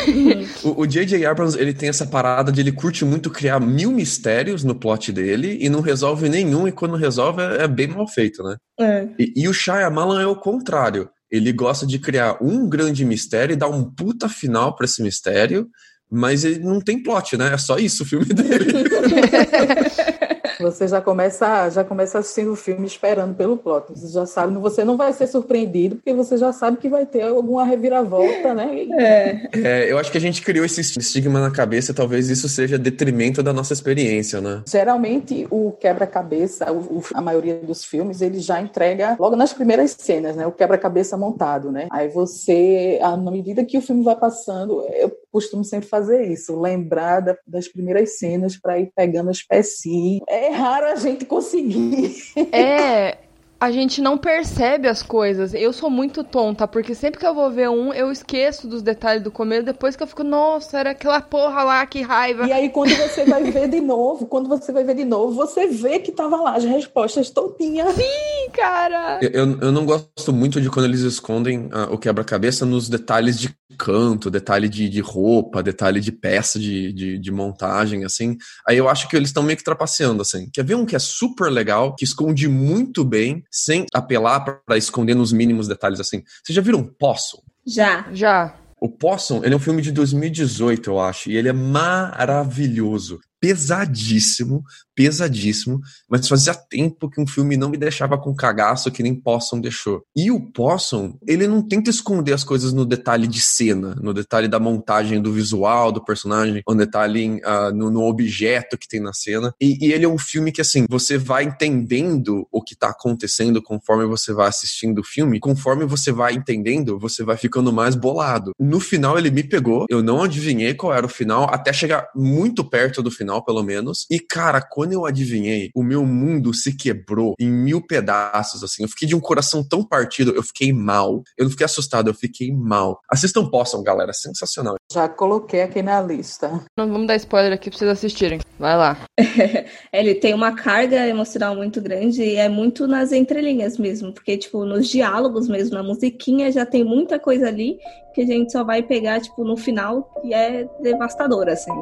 o 0.65 0.87
J.J. 0.87 1.27
Abrams, 1.27 1.59
ele 1.59 1.75
tem 1.75 1.89
essa 1.89 2.07
parada 2.07 2.51
de 2.51 2.61
ele 2.61 2.73
curte 2.73 3.05
muito 3.05 3.31
criar 3.31 3.61
mil 3.61 3.93
mistérios 3.93 4.65
no 4.65 4.75
plot 4.75 5.13
dele 5.13 5.59
e 5.61 5.69
não 5.69 5.81
resolve 5.81 6.29
nenhum, 6.29 6.67
e 6.67 6.73
quando 6.73 6.97
resolve 6.97 7.43
é, 7.43 7.65
é 7.65 7.69
bem 7.69 7.89
mal 7.89 8.09
feito, 8.09 8.43
né? 8.43 8.57
É. 8.81 9.09
E, 9.19 9.33
e 9.37 9.49
o 9.49 9.53
Shyamalan 9.53 10.23
é 10.23 10.27
o 10.27 10.37
contrário. 10.37 11.11
Ele 11.31 11.53
gosta 11.53 11.87
de 11.87 11.99
criar 11.99 12.39
um 12.41 12.67
grande 12.69 13.05
mistério 13.05 13.53
e 13.53 13.57
dar 13.57 13.69
um 13.69 13.85
puta 13.85 14.29
final 14.29 14.75
para 14.75 14.87
esse 14.87 15.03
mistério 15.03 15.69
mas 16.11 16.45
ele 16.45 16.61
não 16.61 16.81
tem 16.81 17.03
plot, 17.03 17.37
né? 17.37 17.53
É 17.55 17.59
só 17.59 17.79
isso 17.79 18.03
o 18.03 18.07
filme 18.07 18.27
dele. 18.27 18.85
Você 20.61 20.89
já 20.89 21.01
começa, 21.01 21.71
já 21.71 21.85
começa 21.85 22.19
assistindo 22.19 22.53
o 22.53 22.57
filme 22.57 22.87
esperando 22.87 23.35
pelo 23.35 23.57
plot. 23.57 23.87
Você 23.95 24.09
já 24.09 24.27
sabe, 24.27 24.57
você 24.59 24.85
não 24.85 24.97
vai 24.97 25.13
ser 25.13 25.27
surpreendido, 25.27 25.97
porque 25.97 26.13
você 26.13 26.37
já 26.37 26.53
sabe 26.53 26.79
que 26.79 26.89
vai 26.89 27.07
ter 27.07 27.23
alguma 27.23 27.65
reviravolta, 27.65 28.55
né? 28.55 28.87
É. 28.99 29.49
é 29.55 29.93
eu 29.93 29.99
acho 29.99 30.11
que 30.11 30.19
a 30.19 30.21
gente 30.21 30.43
criou 30.43 30.65
esse 30.65 30.81
estigma 30.81 31.41
na 31.41 31.51
cabeça, 31.51 31.95
talvez 31.95 32.29
isso 32.29 32.49
seja 32.49 32.77
detrimento 32.77 33.43
da 33.43 33.53
nossa 33.53 33.73
experiência, 33.73 34.41
né? 34.41 34.63
Geralmente, 34.67 35.47
o 35.51 35.73
quebra-cabeça, 35.73 36.67
a 37.15 37.21
maioria 37.21 37.55
dos 37.61 37.85
filmes, 37.85 38.21
ele 38.21 38.41
já 38.41 38.61
entrega 38.61 39.17
logo 39.19 39.37
nas 39.37 39.53
primeiras 39.53 39.97
cenas, 39.99 40.35
né? 40.35 40.47
O 40.47 40.53
quebra-cabeça 40.53 41.17
montado, 41.17 41.71
né? 41.71 41.87
Aí 41.91 42.09
você, 42.09 42.99
à 43.03 43.17
medida 43.17 43.65
que 43.65 43.79
o 43.79 43.83
filme 43.83 44.03
vai 44.03 44.17
passando, 44.17 44.85
eu 44.95 45.13
costumo 45.31 45.65
sempre 45.65 45.89
fazer 45.89 46.31
isso, 46.31 46.61
lembrar 46.61 47.23
das 47.47 47.69
primeiras 47.69 48.19
cenas 48.19 48.57
para 48.57 48.79
ir 48.79 48.91
pegando 48.95 49.31
as 49.31 49.43
pecinhas. 49.43 50.23
É 50.29 50.51
raro 50.51 50.87
a 50.87 50.97
gente 50.97 51.25
conseguir. 51.25 52.17
É, 52.53 53.19
a 53.61 53.73
gente 53.73 54.01
não 54.01 54.17
percebe 54.17 54.87
as 54.87 55.03
coisas. 55.03 55.53
Eu 55.53 55.73
sou 55.73 55.91
muito 55.91 56.23
tonta, 56.23 56.69
porque 56.69 56.95
sempre 56.95 57.19
que 57.19 57.27
eu 57.27 57.35
vou 57.35 57.51
ver 57.51 57.69
um, 57.69 57.93
eu 57.93 58.13
esqueço 58.13 58.69
dos 58.69 58.83
detalhes 58.83 59.23
do 59.23 59.31
começo, 59.31 59.65
depois 59.65 59.97
que 59.97 60.03
eu 60.03 60.07
fico, 60.07 60.23
nossa, 60.23 60.79
era 60.79 60.91
aquela 60.91 61.21
porra 61.21 61.65
lá, 61.65 61.87
que 61.87 62.01
raiva. 62.01 62.47
E 62.47 62.53
aí, 62.53 62.69
quando 62.69 62.95
você 62.95 63.25
vai 63.25 63.43
ver 63.51 63.69
de 63.69 63.81
novo, 63.81 64.27
quando 64.27 64.49
você 64.49 64.71
vai 64.71 64.85
ver 64.85 64.95
de 64.95 65.05
novo, 65.05 65.35
você 65.35 65.67
vê 65.67 65.99
que 65.99 66.13
tava 66.13 66.37
lá 66.37 66.57
as 66.57 66.65
respostas 66.65 67.31
todinhas. 67.31 67.95
Sim, 67.95 68.51
cara! 68.53 69.19
Eu, 69.21 69.31
eu, 69.31 69.61
eu 69.61 69.73
não 69.73 69.85
gosto 69.85 70.33
muito 70.33 70.61
de 70.61 70.71
quando 70.71 70.87
eles 70.87 71.01
escondem 71.01 71.67
uh, 71.67 71.93
o 71.93 71.99
quebra-cabeça 71.99 72.65
nos 72.65 72.89
detalhes 72.89 73.39
de 73.39 73.53
canto, 73.79 74.31
detalhe 74.31 74.69
de, 74.69 74.89
de 74.89 75.01
roupa, 75.01 75.63
detalhe 75.63 76.01
de 76.01 76.11
peça 76.11 76.59
de, 76.59 76.93
de, 76.93 77.19
de 77.19 77.31
montagem, 77.31 78.05
assim. 78.05 78.37
Aí 78.67 78.77
eu 78.77 78.89
acho 78.89 79.09
que 79.09 79.17
eles 79.17 79.29
estão 79.29 79.43
meio 79.43 79.57
que 79.57 79.65
trapaceando, 79.65 80.23
assim. 80.23 80.49
Quer 80.53 80.65
ver 80.65 80.75
um 80.75 80.85
que 80.85 80.97
é 80.97 80.99
super 80.99 81.51
legal, 81.51 81.95
que 81.95 82.05
esconde 82.05 82.49
muito 82.49 83.05
bem, 83.05 83.45
sem 83.51 83.87
apelar 83.95 84.41
para 84.41 84.77
esconder 84.77 85.15
nos 85.15 85.33
mínimos 85.33 85.69
detalhes, 85.69 86.01
assim. 86.01 86.23
Vocês 86.43 86.55
já 86.55 86.63
viram 86.63 86.85
Possum? 86.85 87.39
Já. 87.67 88.07
Já. 88.13 88.57
O 88.81 88.89
Possum, 88.89 89.45
ele 89.45 89.55
é 89.55 89.57
um 89.57 89.61
filme 89.61 89.83
de 89.83 89.91
2018, 89.91 90.91
eu 90.91 91.01
acho, 91.01 91.31
e 91.31 91.37
ele 91.37 91.49
é 91.49 91.53
maravilhoso 91.53 93.19
pesadíssimo, 93.41 94.63
pesadíssimo, 94.95 95.81
mas 96.09 96.27
fazia 96.27 96.55
tempo 96.55 97.09
que 97.09 97.21
um 97.21 97.27
filme 97.27 97.57
não 97.57 97.69
me 97.69 97.77
deixava 97.77 98.19
com 98.19 98.35
cagaço 98.35 98.91
que 98.91 99.03
nem 99.03 99.15
Possum 99.15 99.61
deixou. 99.61 100.03
E 100.17 100.31
o 100.31 100.41
Possum, 100.41 101.17
ele 101.27 101.47
não 101.47 101.63
tenta 101.63 101.89
esconder 101.89 102.33
as 102.33 102.43
coisas 102.43 102.73
no 102.73 102.85
detalhe 102.85 103.29
de 103.29 103.41
cena, 103.41 103.95
no 104.03 104.13
detalhe 104.13 104.49
da 104.49 104.59
montagem 104.59 105.23
do 105.23 105.33
visual 105.33 105.93
do 105.93 106.05
personagem, 106.05 106.63
no 106.67 106.75
detalhe 106.75 107.41
uh, 107.45 107.73
no, 107.73 107.91
no, 107.91 108.03
objeto 108.09 108.77
que 108.77 108.89
tem 108.89 109.01
na 109.01 109.13
cena. 109.13 109.55
E, 109.61 109.87
e, 109.87 109.93
ele 109.93 110.05
é 110.05 110.09
um 110.09 110.19
filme 110.19 110.51
que, 110.51 110.61
assim, 110.61 110.85
você 110.89 111.17
vai 111.17 111.45
entendendo 111.45 112.47
o 112.51 112.63
que 112.63 112.75
tá 112.75 112.89
acontecendo 112.89 113.63
conforme 113.63 114.05
você 114.07 114.33
vai 114.33 114.49
assistindo 114.49 115.01
o 115.01 115.05
filme, 115.05 115.39
conforme 115.39 115.85
você 115.85 116.11
vai 116.11 116.35
entendendo, 116.35 116.99
você 116.99 117.23
vai 117.23 117.37
ficando 117.37 117.73
mais 117.73 117.95
bolado. 117.95 118.53
No 118.59 118.81
final, 118.81 119.17
ele 119.17 119.31
me 119.31 119.45
pegou, 119.45 119.87
eu 119.89 120.03
não 120.03 120.23
adivinhei 120.23 120.75
qual 120.75 120.93
era 120.93 121.07
o 121.07 121.09
final, 121.09 121.45
até 121.53 121.73
chegar 121.73 122.09
muito 122.17 122.65
perto 122.65 123.03
do 123.03 123.11
final 123.11 123.28
final, 123.29 123.45
pelo 123.45 123.63
menos. 123.63 124.07
E, 124.11 124.19
cara, 124.19 124.61
quando 124.61 124.93
eu 124.93 125.05
adivinhei, 125.05 125.71
o 125.75 125.83
meu 125.83 126.05
mundo 126.07 126.55
se 126.55 126.75
quebrou 126.75 127.35
em 127.39 127.51
mil 127.51 127.87
pedaços, 127.87 128.65
assim. 128.65 128.83
Eu 128.83 128.89
fiquei 128.89 129.07
de 129.07 129.15
um 129.15 129.21
coração 129.21 129.63
tão 129.63 129.85
partido, 129.85 130.33
eu 130.35 130.43
fiquei 130.43 130.73
mal. 130.73 131.23
Eu 131.37 131.45
não 131.45 131.51
fiquei 131.51 131.67
assustado, 131.67 132.09
eu 132.09 132.15
fiquei 132.15 132.51
mal. 132.51 133.01
Assistam 133.11 133.49
Possum, 133.49 133.83
galera, 133.83 134.13
sensacional. 134.13 134.77
Já 134.91 135.09
coloquei 135.09 135.63
aqui 135.63 135.83
na 135.83 136.01
lista. 136.01 136.49
Não 136.77 136.89
vamos 136.89 137.07
dar 137.07 137.17
spoiler 137.17 137.53
aqui 137.53 137.69
pra 137.69 137.79
vocês 137.79 137.91
assistirem. 137.91 138.41
Vai 138.59 138.77
lá. 138.77 138.97
Ele 139.93 140.15
tem 140.15 140.33
uma 140.33 140.55
carga 140.55 141.07
emocional 141.07 141.55
muito 141.55 141.81
grande 141.81 142.23
e 142.23 142.37
é 142.37 142.49
muito 142.49 142.87
nas 142.87 143.13
entrelinhas 143.13 143.77
mesmo, 143.77 144.13
porque, 144.13 144.39
tipo, 144.39 144.65
nos 144.65 144.89
diálogos 144.89 145.49
mesmo, 145.49 145.75
na 145.75 145.83
musiquinha 145.83 146.51
já 146.51 146.65
tem 146.65 146.83
muita 146.83 147.19
coisa 147.19 147.49
ali 147.49 147.79
que 148.15 148.23
a 148.23 148.27
gente 148.27 148.51
só 148.51 148.65
vai 148.65 148.83
pegar, 148.83 149.21
tipo, 149.21 149.45
no 149.45 149.57
final 149.57 150.11
e 150.25 150.35
é 150.35 150.69
devastador, 150.83 151.49
assim. 151.49 151.73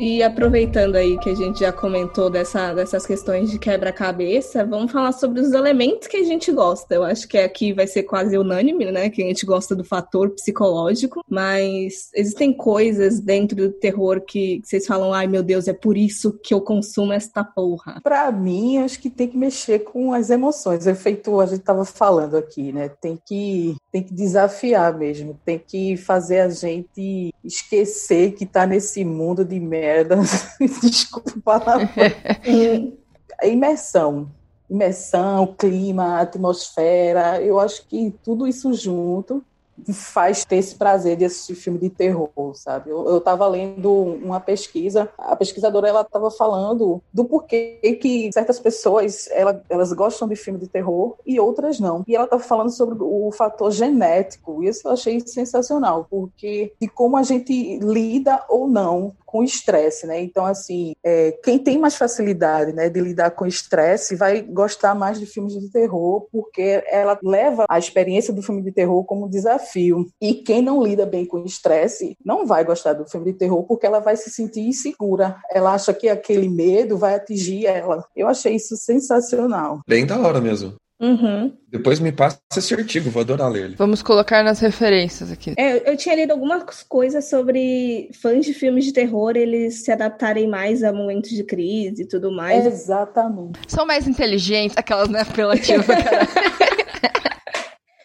E 0.00 0.22
aproveitando 0.22 0.96
aí 0.96 1.18
que 1.18 1.28
a 1.28 1.34
gente 1.34 1.60
já 1.60 1.70
comentou 1.70 2.30
dessa, 2.30 2.72
dessas 2.72 3.04
questões 3.04 3.50
de 3.50 3.58
quebra-cabeça, 3.58 4.64
vamos 4.64 4.90
falar 4.90 5.12
sobre 5.12 5.42
os 5.42 5.52
elementos 5.52 6.08
que 6.08 6.16
a 6.16 6.24
gente 6.24 6.50
gosta. 6.50 6.94
Eu 6.94 7.04
acho 7.04 7.28
que 7.28 7.36
aqui 7.36 7.74
vai 7.74 7.86
ser 7.86 8.04
quase 8.04 8.38
unânime, 8.38 8.90
né? 8.90 9.10
Que 9.10 9.22
a 9.22 9.26
gente 9.26 9.44
gosta 9.44 9.76
do 9.76 9.84
fator 9.84 10.30
psicológico, 10.30 11.22
mas 11.28 12.08
existem 12.14 12.50
coisas 12.50 13.20
dentro 13.20 13.54
do 13.54 13.72
terror 13.72 14.22
que 14.22 14.62
vocês 14.64 14.86
falam, 14.86 15.12
ai 15.12 15.26
meu 15.26 15.42
Deus, 15.42 15.68
é 15.68 15.74
por 15.74 15.98
isso 15.98 16.32
que 16.42 16.54
eu 16.54 16.62
consumo 16.62 17.12
esta 17.12 17.44
porra. 17.44 18.00
Pra 18.02 18.32
mim, 18.32 18.78
acho 18.78 18.98
que 19.00 19.10
tem 19.10 19.28
que 19.28 19.36
mexer 19.36 19.80
com 19.80 20.14
as 20.14 20.30
emoções. 20.30 20.86
É 20.86 20.94
feito, 20.94 21.38
a 21.38 21.44
gente 21.44 21.60
tava 21.60 21.84
falando 21.84 22.38
aqui, 22.38 22.72
né? 22.72 22.88
Tem 22.88 23.18
que, 23.22 23.76
tem 23.92 24.02
que 24.02 24.14
desafiar 24.14 24.96
mesmo, 24.96 25.38
tem 25.44 25.58
que 25.58 25.96
fazer 25.96 26.40
a 26.40 26.48
gente 26.48 27.34
esquecer 27.42 28.32
que 28.32 28.46
tá 28.46 28.66
nesse 28.66 29.04
mundo 29.04 29.44
de 29.44 29.58
merda. 29.58 30.16
Desculpa 30.80 31.32
o 31.36 31.40
palavrão. 31.40 31.88
imersão. 33.42 34.30
Imersão, 34.68 35.54
clima, 35.58 36.20
atmosfera. 36.20 37.42
Eu 37.42 37.58
acho 37.58 37.84
que 37.88 38.14
tudo 38.22 38.46
isso 38.46 38.72
junto 38.72 39.44
faz 39.92 40.44
ter 40.44 40.56
esse 40.56 40.74
prazer 40.74 41.16
de 41.16 41.24
assistir 41.24 41.54
filme 41.54 41.78
de 41.78 41.90
terror, 41.90 42.30
sabe? 42.54 42.90
Eu 42.90 43.18
estava 43.18 43.46
lendo 43.46 43.92
uma 43.92 44.40
pesquisa, 44.40 45.08
a 45.18 45.36
pesquisadora 45.36 45.88
ela 45.88 46.02
estava 46.02 46.30
falando 46.30 47.02
do 47.12 47.24
porquê 47.24 47.98
que 48.00 48.30
certas 48.32 48.58
pessoas 48.58 49.28
ela, 49.30 49.62
elas 49.68 49.92
gostam 49.92 50.28
de 50.28 50.36
filme 50.36 50.58
de 50.58 50.68
terror 50.68 51.16
e 51.26 51.38
outras 51.38 51.78
não. 51.80 52.04
E 52.06 52.14
ela 52.14 52.24
estava 52.24 52.42
falando 52.42 52.70
sobre 52.70 52.96
o 53.00 53.30
fator 53.32 53.70
genético. 53.70 54.62
Isso 54.62 54.86
eu 54.86 54.92
achei 54.92 55.20
sensacional, 55.20 56.06
porque 56.08 56.72
de 56.80 56.88
como 56.88 57.16
a 57.16 57.22
gente 57.22 57.78
lida 57.78 58.44
ou 58.48 58.68
não 58.68 59.12
com 59.30 59.44
estresse, 59.44 60.08
né? 60.08 60.20
Então, 60.20 60.44
assim, 60.44 60.92
é, 61.04 61.30
quem 61.44 61.56
tem 61.56 61.78
mais 61.78 61.94
facilidade 61.94 62.72
né, 62.72 62.88
de 62.88 63.00
lidar 63.00 63.30
com 63.30 63.46
estresse 63.46 64.16
vai 64.16 64.42
gostar 64.42 64.92
mais 64.92 65.20
de 65.20 65.26
filmes 65.26 65.52
de 65.52 65.70
terror, 65.70 66.26
porque 66.32 66.82
ela 66.90 67.16
leva 67.22 67.64
a 67.68 67.78
experiência 67.78 68.34
do 68.34 68.42
filme 68.42 68.60
de 68.60 68.72
terror 68.72 69.04
como 69.04 69.30
desafio. 69.30 70.08
E 70.20 70.34
quem 70.34 70.60
não 70.60 70.82
lida 70.82 71.06
bem 71.06 71.24
com 71.24 71.44
estresse 71.44 72.16
não 72.24 72.44
vai 72.44 72.64
gostar 72.64 72.94
do 72.94 73.08
filme 73.08 73.32
de 73.32 73.38
terror, 73.38 73.62
porque 73.62 73.86
ela 73.86 74.00
vai 74.00 74.16
se 74.16 74.30
sentir 74.30 74.62
insegura. 74.62 75.36
Ela 75.52 75.74
acha 75.74 75.94
que 75.94 76.08
aquele 76.08 76.48
medo 76.48 76.98
vai 76.98 77.14
atingir 77.14 77.66
ela. 77.66 78.04
Eu 78.16 78.26
achei 78.26 78.56
isso 78.56 78.76
sensacional. 78.76 79.80
Bem 79.86 80.04
da 80.04 80.18
hora 80.18 80.40
mesmo. 80.40 80.74
Uhum. 81.00 81.56
Depois 81.68 81.98
me 81.98 82.12
passa 82.12 82.38
esse 82.54 82.74
artigo, 82.74 83.08
vou 83.10 83.22
adorar 83.22 83.50
ler 83.50 83.64
ele. 83.64 83.76
Vamos 83.76 84.02
colocar 84.02 84.44
nas 84.44 84.60
referências 84.60 85.32
aqui. 85.32 85.54
É, 85.56 85.90
eu 85.90 85.96
tinha 85.96 86.14
lido 86.14 86.32
algumas 86.32 86.82
coisas 86.82 87.24
sobre 87.24 88.10
fãs 88.20 88.44
de 88.44 88.52
filmes 88.52 88.84
de 88.84 88.92
terror, 88.92 89.34
eles 89.34 89.82
se 89.82 89.90
adaptarem 89.90 90.46
mais 90.46 90.82
a 90.84 90.92
momentos 90.92 91.30
de 91.30 91.42
crise 91.42 92.02
e 92.02 92.06
tudo 92.06 92.30
mais. 92.30 92.66
Exatamente. 92.66 93.58
São 93.66 93.86
mais 93.86 94.06
inteligentes, 94.06 94.76
aquelas, 94.76 95.08
né, 95.08 95.22
apelativas. 95.22 95.86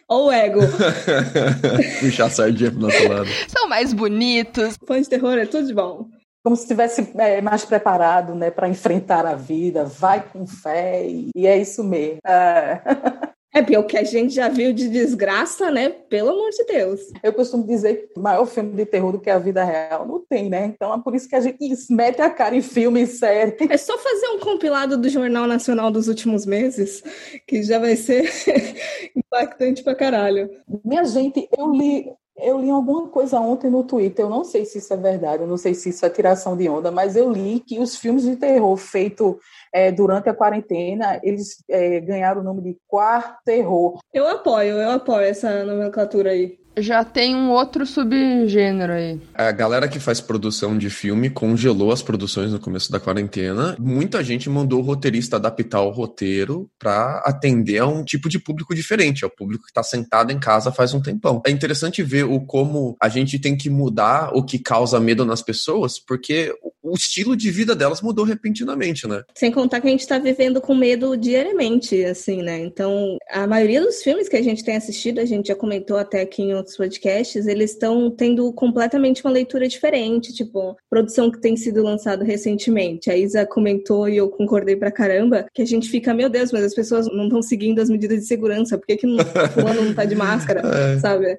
Ou 0.07 0.27
o 0.27 0.31
ego. 0.31 0.61
Puxar 1.99 2.27
a 2.27 2.29
sardinha 2.29 2.71
pro 2.71 2.79
nosso 2.79 3.07
lado. 3.09 3.27
São 3.47 3.67
mais 3.67 3.91
bonitos. 3.91 4.77
Fãs 4.87 5.01
de 5.01 5.09
terror 5.09 5.37
é 5.37 5.45
tudo 5.45 5.67
de 5.67 5.73
bom 5.73 6.07
como 6.45 6.55
se 6.55 6.61
estivesse 6.61 7.11
é, 7.17 7.41
mais 7.41 7.65
preparado 7.65 8.35
né, 8.35 8.51
para 8.51 8.69
enfrentar 8.69 9.25
a 9.25 9.33
vida, 9.33 9.83
vai 9.83 10.23
com 10.23 10.45
fé, 10.45 11.03
e, 11.03 11.31
e 11.35 11.47
é 11.47 11.57
isso 11.57 11.83
mesmo. 11.83 12.19
É. 12.23 12.81
É, 13.51 13.61
porque 13.61 13.77
o 13.77 13.83
que 13.85 13.97
a 13.97 14.03
gente 14.03 14.35
já 14.35 14.47
viu 14.49 14.71
de 14.71 14.89
desgraça, 14.89 15.71
né? 15.71 15.89
Pelo 15.89 16.31
amor 16.31 16.49
de 16.51 16.65
Deus. 16.65 16.99
Eu 17.23 17.31
costumo 17.31 17.65
dizer 17.65 18.09
que 18.13 18.19
o 18.19 18.21
maior 18.21 18.45
filme 18.45 18.75
de 18.75 18.85
terror 18.85 19.13
do 19.13 19.19
que 19.19 19.29
a 19.29 19.39
vida 19.39 19.63
real 19.63 20.05
não 20.05 20.19
tem, 20.19 20.49
né? 20.49 20.65
Então 20.65 20.93
é 20.93 21.01
por 21.01 21.15
isso 21.15 21.27
que 21.27 21.35
a 21.35 21.39
gente 21.39 21.57
mete 21.89 22.21
a 22.21 22.29
cara 22.29 22.53
em 22.53 22.61
filme 22.61 23.01
e 23.01 23.07
série. 23.07 23.55
É 23.71 23.77
só 23.77 23.97
fazer 23.97 24.27
um 24.27 24.39
compilado 24.39 24.97
do 24.97 25.09
Jornal 25.09 25.47
Nacional 25.47 25.89
dos 25.89 26.09
últimos 26.09 26.45
meses, 26.45 27.01
que 27.47 27.63
já 27.63 27.79
vai 27.79 27.95
ser 27.95 28.29
impactante 29.15 29.81
pra 29.81 29.95
caralho. 29.95 30.49
Minha 30.83 31.05
gente, 31.05 31.47
eu 31.57 31.71
li 31.71 32.11
eu 32.37 32.59
li 32.59 32.69
alguma 32.69 33.07
coisa 33.07 33.39
ontem 33.39 33.69
no 33.69 33.83
Twitter, 33.83 34.25
eu 34.25 34.29
não 34.29 34.43
sei 34.43 34.65
se 34.65 34.79
isso 34.79 34.93
é 34.93 34.97
verdade, 34.97 35.43
eu 35.43 35.47
não 35.47 35.57
sei 35.57 35.73
se 35.73 35.89
isso 35.89 36.05
é 36.05 36.09
tiração 36.09 36.57
de 36.57 36.67
onda, 36.67 36.91
mas 36.91 37.15
eu 37.15 37.31
li 37.31 37.59
que 37.59 37.79
os 37.79 37.95
filmes 37.95 38.23
de 38.23 38.35
terror 38.35 38.75
feitos 38.75 39.35
é, 39.73 39.91
durante 39.91 40.29
a 40.29 40.33
quarentena, 40.33 41.19
eles 41.23 41.63
é, 41.69 41.99
ganharam 42.01 42.41
o 42.41 42.43
nome 42.43 42.61
de 42.61 42.77
quarterror. 42.87 43.99
Eu 44.13 44.27
apoio, 44.27 44.75
eu 44.75 44.91
apoio 44.91 45.25
essa 45.25 45.63
nomenclatura 45.63 46.31
aí 46.31 46.57
já 46.77 47.03
tem 47.03 47.35
um 47.35 47.51
outro 47.51 47.85
subgênero 47.85 48.93
aí. 48.93 49.19
A 49.33 49.51
galera 49.51 49.87
que 49.87 49.99
faz 49.99 50.19
produção 50.21 50.77
de 50.77 50.89
filme 50.89 51.29
congelou 51.29 51.91
as 51.91 52.01
produções 52.01 52.51
no 52.51 52.59
começo 52.59 52.91
da 52.91 52.99
quarentena. 52.99 53.75
Muita 53.79 54.23
gente 54.23 54.49
mandou 54.49 54.79
o 54.79 54.83
roteirista 54.83 55.35
adaptar 55.35 55.81
o 55.81 55.91
roteiro 55.91 56.69
para 56.79 57.19
atender 57.25 57.79
a 57.79 57.87
um 57.87 58.03
tipo 58.03 58.29
de 58.29 58.39
público 58.39 58.75
diferente, 58.75 59.23
é 59.23 59.27
o 59.27 59.35
público 59.35 59.63
que 59.63 59.71
está 59.71 59.83
sentado 59.83 60.31
em 60.31 60.39
casa 60.39 60.71
faz 60.71 60.93
um 60.93 61.01
tempão. 61.01 61.41
É 61.45 61.51
interessante 61.51 62.03
ver 62.03 62.25
o 62.25 62.39
como 62.41 62.95
a 63.01 63.09
gente 63.09 63.39
tem 63.39 63.57
que 63.57 63.69
mudar 63.69 64.31
o 64.33 64.43
que 64.43 64.59
causa 64.59 64.99
medo 64.99 65.25
nas 65.25 65.41
pessoas, 65.41 65.99
porque 65.99 66.53
o 66.85 66.93
estilo 66.93 67.35
de 67.35 67.49
vida 67.49 67.75
delas 67.75 68.01
mudou 68.01 68.23
repentinamente, 68.23 69.07
né? 69.07 69.23
Sem 69.33 69.51
contar 69.51 69.81
que 69.81 69.87
a 69.87 69.89
gente 69.89 70.01
está 70.01 70.19
vivendo 70.19 70.61
com 70.61 70.75
medo 70.75 71.17
diariamente, 71.17 72.03
assim, 72.05 72.43
né? 72.43 72.59
Então, 72.59 73.17
a 73.29 73.47
maioria 73.47 73.81
dos 73.81 74.03
filmes 74.03 74.29
que 74.29 74.35
a 74.35 74.41
gente 74.41 74.63
tem 74.63 74.75
assistido, 74.75 75.19
a 75.19 75.25
gente 75.25 75.47
já 75.47 75.55
comentou 75.55 75.97
até 75.97 76.21
aqui 76.21 76.43
em 76.43 76.53
outros 76.65 76.77
podcasts, 76.77 77.45
eles 77.45 77.71
estão 77.71 78.09
tendo 78.09 78.51
completamente 78.53 79.23
uma 79.23 79.31
leitura 79.31 79.67
diferente, 79.67 80.33
tipo, 80.33 80.75
produção 80.89 81.31
que 81.31 81.39
tem 81.39 81.55
sido 81.55 81.83
lançado 81.83 82.23
recentemente. 82.23 83.11
A 83.11 83.15
Isa 83.15 83.45
comentou 83.45 84.09
e 84.09 84.17
eu 84.17 84.29
concordei 84.29 84.75
pra 84.75 84.91
caramba, 84.91 85.45
que 85.53 85.61
a 85.61 85.65
gente 85.65 85.89
fica, 85.89 86.13
meu 86.13 86.29
Deus, 86.29 86.51
mas 86.51 86.63
as 86.63 86.73
pessoas 86.73 87.07
não 87.07 87.25
estão 87.25 87.41
seguindo 87.41 87.79
as 87.79 87.89
medidas 87.89 88.19
de 88.19 88.25
segurança, 88.25 88.77
por 88.77 88.87
que, 88.87 88.97
que 88.97 89.07
não, 89.07 89.23
fulano 89.53 89.85
não 89.85 89.93
tá 89.93 90.03
de 90.05 90.15
máscara, 90.15 90.61
é. 90.95 90.99
sabe? 90.99 91.37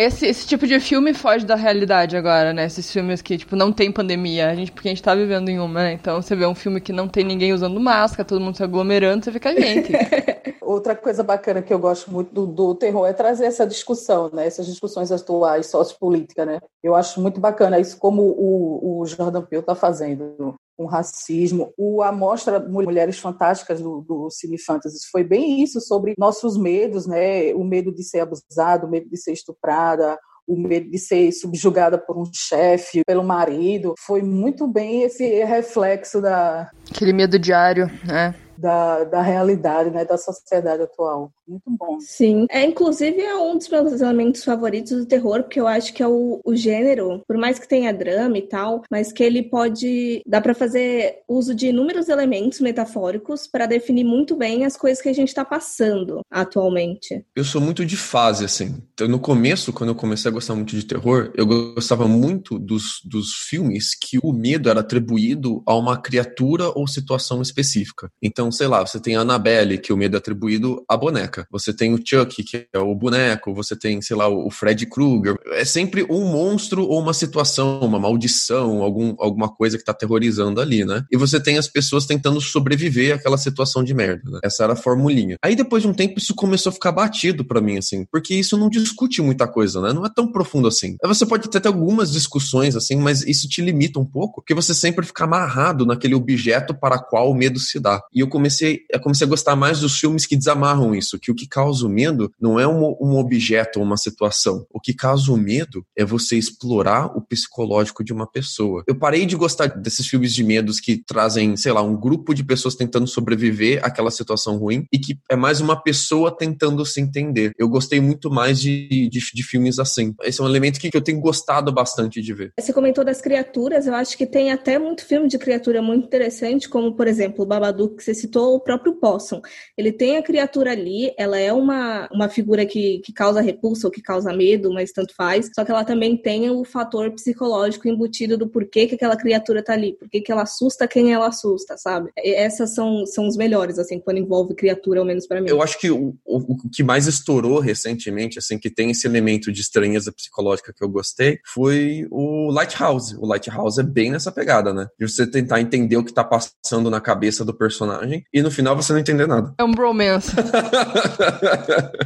Esse, 0.00 0.24
esse 0.24 0.46
tipo 0.46 0.66
de 0.66 0.80
filme 0.80 1.12
foge 1.12 1.44
da 1.44 1.54
realidade 1.54 2.16
agora, 2.16 2.54
né? 2.54 2.64
Esses 2.64 2.90
filmes 2.90 3.20
que, 3.20 3.36
tipo, 3.36 3.54
não 3.54 3.70
tem 3.70 3.92
pandemia, 3.92 4.48
a 4.48 4.54
gente, 4.54 4.72
porque 4.72 4.88
a 4.88 4.90
gente 4.92 5.02
tá 5.02 5.14
vivendo 5.14 5.50
em 5.50 5.58
uma, 5.58 5.82
né? 5.82 5.92
Então 5.92 6.22
você 6.22 6.34
vê 6.34 6.46
um 6.46 6.54
filme 6.54 6.80
que 6.80 6.90
não 6.90 7.06
tem 7.06 7.22
ninguém 7.22 7.52
usando 7.52 7.78
máscara, 7.78 8.24
todo 8.24 8.40
mundo 8.40 8.56
se 8.56 8.62
aglomerando, 8.62 9.22
você 9.22 9.30
fica, 9.30 9.52
gente. 9.54 9.92
Outra 10.62 10.96
coisa 10.96 11.22
bacana 11.22 11.60
que 11.60 11.74
eu 11.74 11.78
gosto 11.78 12.10
muito 12.10 12.32
do, 12.32 12.46
do, 12.46 12.74
terror 12.74 13.06
é 13.06 13.12
trazer 13.12 13.44
essa 13.44 13.66
discussão, 13.66 14.30
né? 14.32 14.46
Essas 14.46 14.64
discussões 14.64 15.12
atuais, 15.12 15.66
sociopolítica, 15.66 16.46
né? 16.46 16.60
Eu 16.82 16.94
acho 16.94 17.20
muito 17.20 17.38
bacana 17.38 17.78
isso 17.78 17.98
como 17.98 18.22
o, 18.22 19.00
o 19.00 19.06
Jordan 19.06 19.42
Peele 19.42 19.62
tá 19.62 19.74
fazendo 19.74 20.54
com 20.80 20.86
racismo. 20.86 21.74
O, 21.76 22.02
a 22.02 22.10
mostra 22.10 22.58
Mulheres 22.58 23.18
Fantásticas 23.18 23.82
do, 23.82 24.00
do 24.00 24.30
Cine 24.30 24.58
Fantasy 24.58 25.10
foi 25.12 25.22
bem 25.22 25.62
isso, 25.62 25.78
sobre 25.78 26.14
nossos 26.16 26.56
medos, 26.56 27.06
né? 27.06 27.52
O 27.52 27.62
medo 27.62 27.94
de 27.94 28.02
ser 28.02 28.20
abusado, 28.20 28.86
o 28.86 28.90
medo 28.90 29.06
de 29.06 29.18
ser 29.18 29.32
estuprada, 29.32 30.18
o 30.48 30.58
medo 30.58 30.90
de 30.90 30.98
ser 30.98 31.30
subjugada 31.32 31.98
por 31.98 32.16
um 32.16 32.24
chefe, 32.32 33.02
pelo 33.06 33.22
marido. 33.22 33.94
Foi 33.98 34.22
muito 34.22 34.66
bem 34.66 35.02
esse 35.02 35.44
reflexo 35.44 36.22
da. 36.22 36.70
Aquele 36.90 37.12
medo 37.12 37.38
diário, 37.38 37.90
né? 38.06 38.34
da, 38.60 39.04
da 39.04 39.22
realidade, 39.22 39.90
né, 39.90 40.04
da 40.04 40.18
sociedade 40.18 40.82
atual. 40.82 41.32
Muito 41.50 41.70
bom. 41.70 42.00
Sim. 42.00 42.46
É, 42.50 42.64
inclusive, 42.64 43.20
é 43.20 43.36
um 43.36 43.56
dos 43.56 43.68
meus 43.68 44.00
elementos 44.00 44.44
favoritos 44.44 44.92
do 44.92 45.06
terror, 45.06 45.42
porque 45.42 45.60
eu 45.60 45.66
acho 45.66 45.92
que 45.92 46.02
é 46.02 46.08
o, 46.08 46.40
o 46.44 46.54
gênero, 46.56 47.22
por 47.26 47.36
mais 47.36 47.58
que 47.58 47.68
tenha 47.68 47.92
drama 47.92 48.36
e 48.38 48.42
tal, 48.42 48.82
mas 48.90 49.12
que 49.12 49.22
ele 49.22 49.42
pode. 49.42 50.22
dá 50.26 50.40
para 50.40 50.54
fazer 50.54 51.20
uso 51.28 51.54
de 51.54 51.68
inúmeros 51.68 52.08
elementos 52.08 52.60
metafóricos 52.60 53.46
para 53.46 53.66
definir 53.66 54.04
muito 54.04 54.36
bem 54.36 54.64
as 54.64 54.76
coisas 54.76 55.02
que 55.02 55.08
a 55.08 55.14
gente 55.14 55.28
está 55.28 55.44
passando 55.44 56.20
atualmente. 56.30 57.24
Eu 57.34 57.44
sou 57.44 57.60
muito 57.60 57.84
de 57.84 57.96
fase, 57.96 58.44
assim. 58.44 58.82
Então, 58.94 59.08
no 59.08 59.18
começo, 59.18 59.72
quando 59.72 59.90
eu 59.90 59.94
comecei 59.94 60.30
a 60.30 60.34
gostar 60.34 60.54
muito 60.54 60.74
de 60.74 60.84
terror, 60.84 61.32
eu 61.34 61.46
gostava 61.46 62.08
muito 62.08 62.58
dos, 62.58 63.00
dos 63.04 63.32
filmes 63.48 63.94
que 63.94 64.18
o 64.22 64.32
medo 64.32 64.68
era 64.68 64.80
atribuído 64.80 65.62
a 65.66 65.74
uma 65.76 66.00
criatura 66.00 66.70
ou 66.74 66.86
situação 66.86 67.40
específica. 67.42 68.08
Então, 68.20 68.40
então, 68.40 68.50
sei 68.50 68.66
lá, 68.68 68.80
você 68.80 68.98
tem 68.98 69.16
a 69.16 69.20
Annabelle, 69.20 69.76
que 69.76 69.92
o 69.92 69.96
medo 69.98 70.16
é 70.16 70.18
atribuído 70.18 70.82
à 70.88 70.96
boneca. 70.96 71.39
Você 71.50 71.72
tem 71.72 71.94
o 71.94 72.00
Chuck, 72.04 72.42
que 72.42 72.66
é 72.72 72.78
o 72.78 72.94
boneco. 72.94 73.54
Você 73.54 73.76
tem, 73.76 74.00
sei 74.02 74.16
lá, 74.16 74.28
o 74.28 74.50
Fred 74.50 74.86
Krueger. 74.86 75.36
É 75.52 75.64
sempre 75.64 76.04
um 76.10 76.26
monstro 76.30 76.84
ou 76.84 77.00
uma 77.00 77.14
situação, 77.14 77.80
uma 77.80 77.98
maldição, 77.98 78.82
algum, 78.82 79.14
alguma 79.18 79.48
coisa 79.48 79.78
que 79.78 79.84
tá 79.84 79.92
aterrorizando 79.92 80.60
ali, 80.60 80.84
né? 80.84 81.04
E 81.10 81.16
você 81.16 81.40
tem 81.40 81.58
as 81.58 81.68
pessoas 81.68 82.06
tentando 82.06 82.40
sobreviver 82.40 83.14
àquela 83.14 83.38
situação 83.38 83.82
de 83.82 83.94
merda, 83.94 84.30
né? 84.30 84.40
Essa 84.42 84.64
era 84.64 84.72
a 84.74 84.76
formulinha. 84.76 85.36
Aí, 85.42 85.54
depois 85.54 85.82
de 85.82 85.88
um 85.88 85.94
tempo, 85.94 86.18
isso 86.18 86.34
começou 86.34 86.70
a 86.70 86.72
ficar 86.72 86.92
batido 86.92 87.44
para 87.44 87.60
mim, 87.60 87.78
assim, 87.78 88.04
porque 88.10 88.34
isso 88.34 88.56
não 88.56 88.68
discute 88.68 89.22
muita 89.22 89.46
coisa, 89.46 89.80
né? 89.80 89.92
Não 89.92 90.04
é 90.04 90.10
tão 90.14 90.30
profundo 90.30 90.68
assim. 90.68 90.96
Você 91.04 91.26
pode 91.26 91.48
ter 91.48 91.58
até 91.58 91.68
algumas 91.68 92.12
discussões, 92.12 92.76
assim, 92.76 92.96
mas 92.96 93.22
isso 93.22 93.48
te 93.48 93.60
limita 93.60 93.98
um 93.98 94.04
pouco, 94.04 94.40
porque 94.40 94.54
você 94.54 94.74
sempre 94.74 95.04
fica 95.06 95.24
amarrado 95.24 95.86
naquele 95.86 96.14
objeto 96.14 96.74
para 96.74 96.98
qual 96.98 97.30
o 97.30 97.34
medo 97.34 97.58
se 97.58 97.78
dá. 97.78 98.00
E 98.14 98.20
eu 98.20 98.28
comecei, 98.28 98.80
eu 98.90 99.00
comecei 99.00 99.26
a 99.26 99.30
gostar 99.30 99.56
mais 99.56 99.80
dos 99.80 99.98
filmes 99.98 100.26
que 100.26 100.36
desamarram 100.36 100.94
isso, 100.94 101.18
que 101.18 101.29
que 101.30 101.32
o 101.32 101.34
que 101.34 101.46
causa 101.46 101.86
o 101.86 101.88
medo 101.88 102.32
não 102.40 102.58
é 102.58 102.66
um, 102.66 102.96
um 103.00 103.16
objeto 103.16 103.78
ou 103.78 103.84
uma 103.84 103.96
situação. 103.96 104.66
O 104.70 104.80
que 104.80 104.92
causa 104.92 105.32
o 105.32 105.36
medo 105.36 105.84
é 105.96 106.04
você 106.04 106.36
explorar 106.36 107.06
o 107.16 107.20
psicológico 107.20 108.02
de 108.02 108.12
uma 108.12 108.26
pessoa. 108.26 108.82
Eu 108.86 108.98
parei 108.98 109.24
de 109.26 109.36
gostar 109.36 109.68
desses 109.68 110.06
filmes 110.06 110.34
de 110.34 110.42
medos 110.42 110.80
que 110.80 111.02
trazem, 111.06 111.56
sei 111.56 111.72
lá, 111.72 111.82
um 111.82 111.98
grupo 111.98 112.34
de 112.34 112.44
pessoas 112.44 112.74
tentando 112.74 113.06
sobreviver 113.06 113.84
àquela 113.84 114.10
situação 114.10 114.56
ruim 114.56 114.84
e 114.92 114.98
que 114.98 115.18
é 115.30 115.36
mais 115.36 115.60
uma 115.60 115.80
pessoa 115.80 116.36
tentando 116.36 116.84
se 116.84 117.00
entender. 117.00 117.52
Eu 117.58 117.68
gostei 117.68 118.00
muito 118.00 118.30
mais 118.30 118.60
de, 118.60 119.08
de, 119.08 119.20
de 119.32 119.42
filmes 119.42 119.78
assim. 119.78 120.14
Esse 120.22 120.40
é 120.40 120.44
um 120.44 120.48
elemento 120.48 120.80
que, 120.80 120.90
que 120.90 120.96
eu 120.96 121.02
tenho 121.02 121.20
gostado 121.20 121.72
bastante 121.72 122.20
de 122.20 122.34
ver. 122.34 122.52
Você 122.58 122.72
comentou 122.72 123.04
das 123.04 123.20
criaturas, 123.20 123.86
eu 123.86 123.94
acho 123.94 124.16
que 124.16 124.26
tem 124.26 124.50
até 124.50 124.78
muito 124.78 125.04
filme 125.04 125.28
de 125.28 125.38
criatura 125.38 125.80
muito 125.80 126.06
interessante, 126.06 126.68
como, 126.68 126.94
por 126.96 127.06
exemplo, 127.06 127.44
o 127.44 127.46
Babadook, 127.46 127.96
que 127.96 128.04
você 128.04 128.14
citou, 128.14 128.54
o 128.54 128.60
próprio 128.60 128.94
Possum. 128.94 129.40
Ele 129.76 129.92
tem 129.92 130.16
a 130.16 130.22
criatura 130.22 130.72
ali, 130.72 131.09
ela 131.18 131.38
é 131.38 131.52
uma, 131.52 132.08
uma 132.12 132.28
figura 132.28 132.66
que, 132.66 133.00
que 133.04 133.12
causa 133.12 133.40
repulsa 133.40 133.86
ou 133.86 133.90
que 133.90 134.02
causa 134.02 134.32
medo, 134.32 134.72
mas 134.72 134.92
tanto 134.92 135.14
faz, 135.14 135.50
só 135.54 135.64
que 135.64 135.70
ela 135.70 135.84
também 135.84 136.16
tem 136.16 136.50
o 136.50 136.64
fator 136.64 137.10
psicológico 137.12 137.88
embutido 137.88 138.36
do 138.36 138.48
porquê 138.48 138.86
que 138.86 138.94
aquela 138.94 139.16
criatura 139.16 139.62
tá 139.62 139.72
ali, 139.72 139.94
porquê 139.94 140.20
que 140.20 140.30
ela 140.30 140.42
assusta 140.42 140.88
quem 140.88 141.12
ela 141.12 141.28
assusta, 141.28 141.76
sabe? 141.76 142.10
E 142.18 142.34
essas 142.34 142.74
são, 142.74 143.04
são 143.06 143.26
os 143.26 143.36
melhores, 143.36 143.78
assim, 143.78 144.00
quando 144.00 144.18
envolve 144.18 144.54
criatura, 144.54 145.00
ao 145.00 145.06
menos 145.06 145.26
para 145.26 145.40
mim. 145.40 145.48
Eu 145.48 145.62
acho 145.62 145.78
que 145.78 145.90
o, 145.90 146.14
o, 146.24 146.54
o 146.54 146.70
que 146.70 146.82
mais 146.82 147.06
estourou 147.06 147.60
recentemente, 147.60 148.38
assim, 148.38 148.58
que 148.58 148.70
tem 148.70 148.90
esse 148.90 149.06
elemento 149.06 149.52
de 149.52 149.60
estranheza 149.60 150.12
psicológica 150.12 150.72
que 150.76 150.82
eu 150.82 150.88
gostei, 150.88 151.38
foi 151.46 152.06
o 152.10 152.50
Lighthouse. 152.50 153.16
O 153.16 153.26
Lighthouse 153.26 153.80
é 153.80 153.84
bem 153.84 154.10
nessa 154.10 154.32
pegada, 154.32 154.72
né? 154.72 154.88
De 154.98 155.08
você 155.08 155.26
tentar 155.26 155.60
entender 155.60 155.96
o 155.96 156.04
que 156.04 156.12
tá 156.12 156.24
passando 156.24 156.90
na 156.90 157.00
cabeça 157.00 157.44
do 157.44 157.54
personagem 157.54 158.24
e 158.32 158.42
no 158.42 158.50
final 158.50 158.76
você 158.76 158.92
não 158.92 159.00
entender 159.00 159.26
nada. 159.26 159.54
É 159.58 159.64
um 159.64 159.72
bromance. 159.72 160.30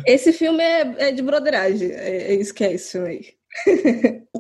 Esse 0.06 0.32
filme 0.32 0.62
é, 0.62 1.08
é 1.08 1.12
de 1.12 1.22
broderagem. 1.22 1.90
É, 1.90 2.32
é 2.32 2.34
isso 2.34 2.54
que 2.54 2.64
é 2.64 2.74
isso 2.74 2.98
aí. 2.98 3.34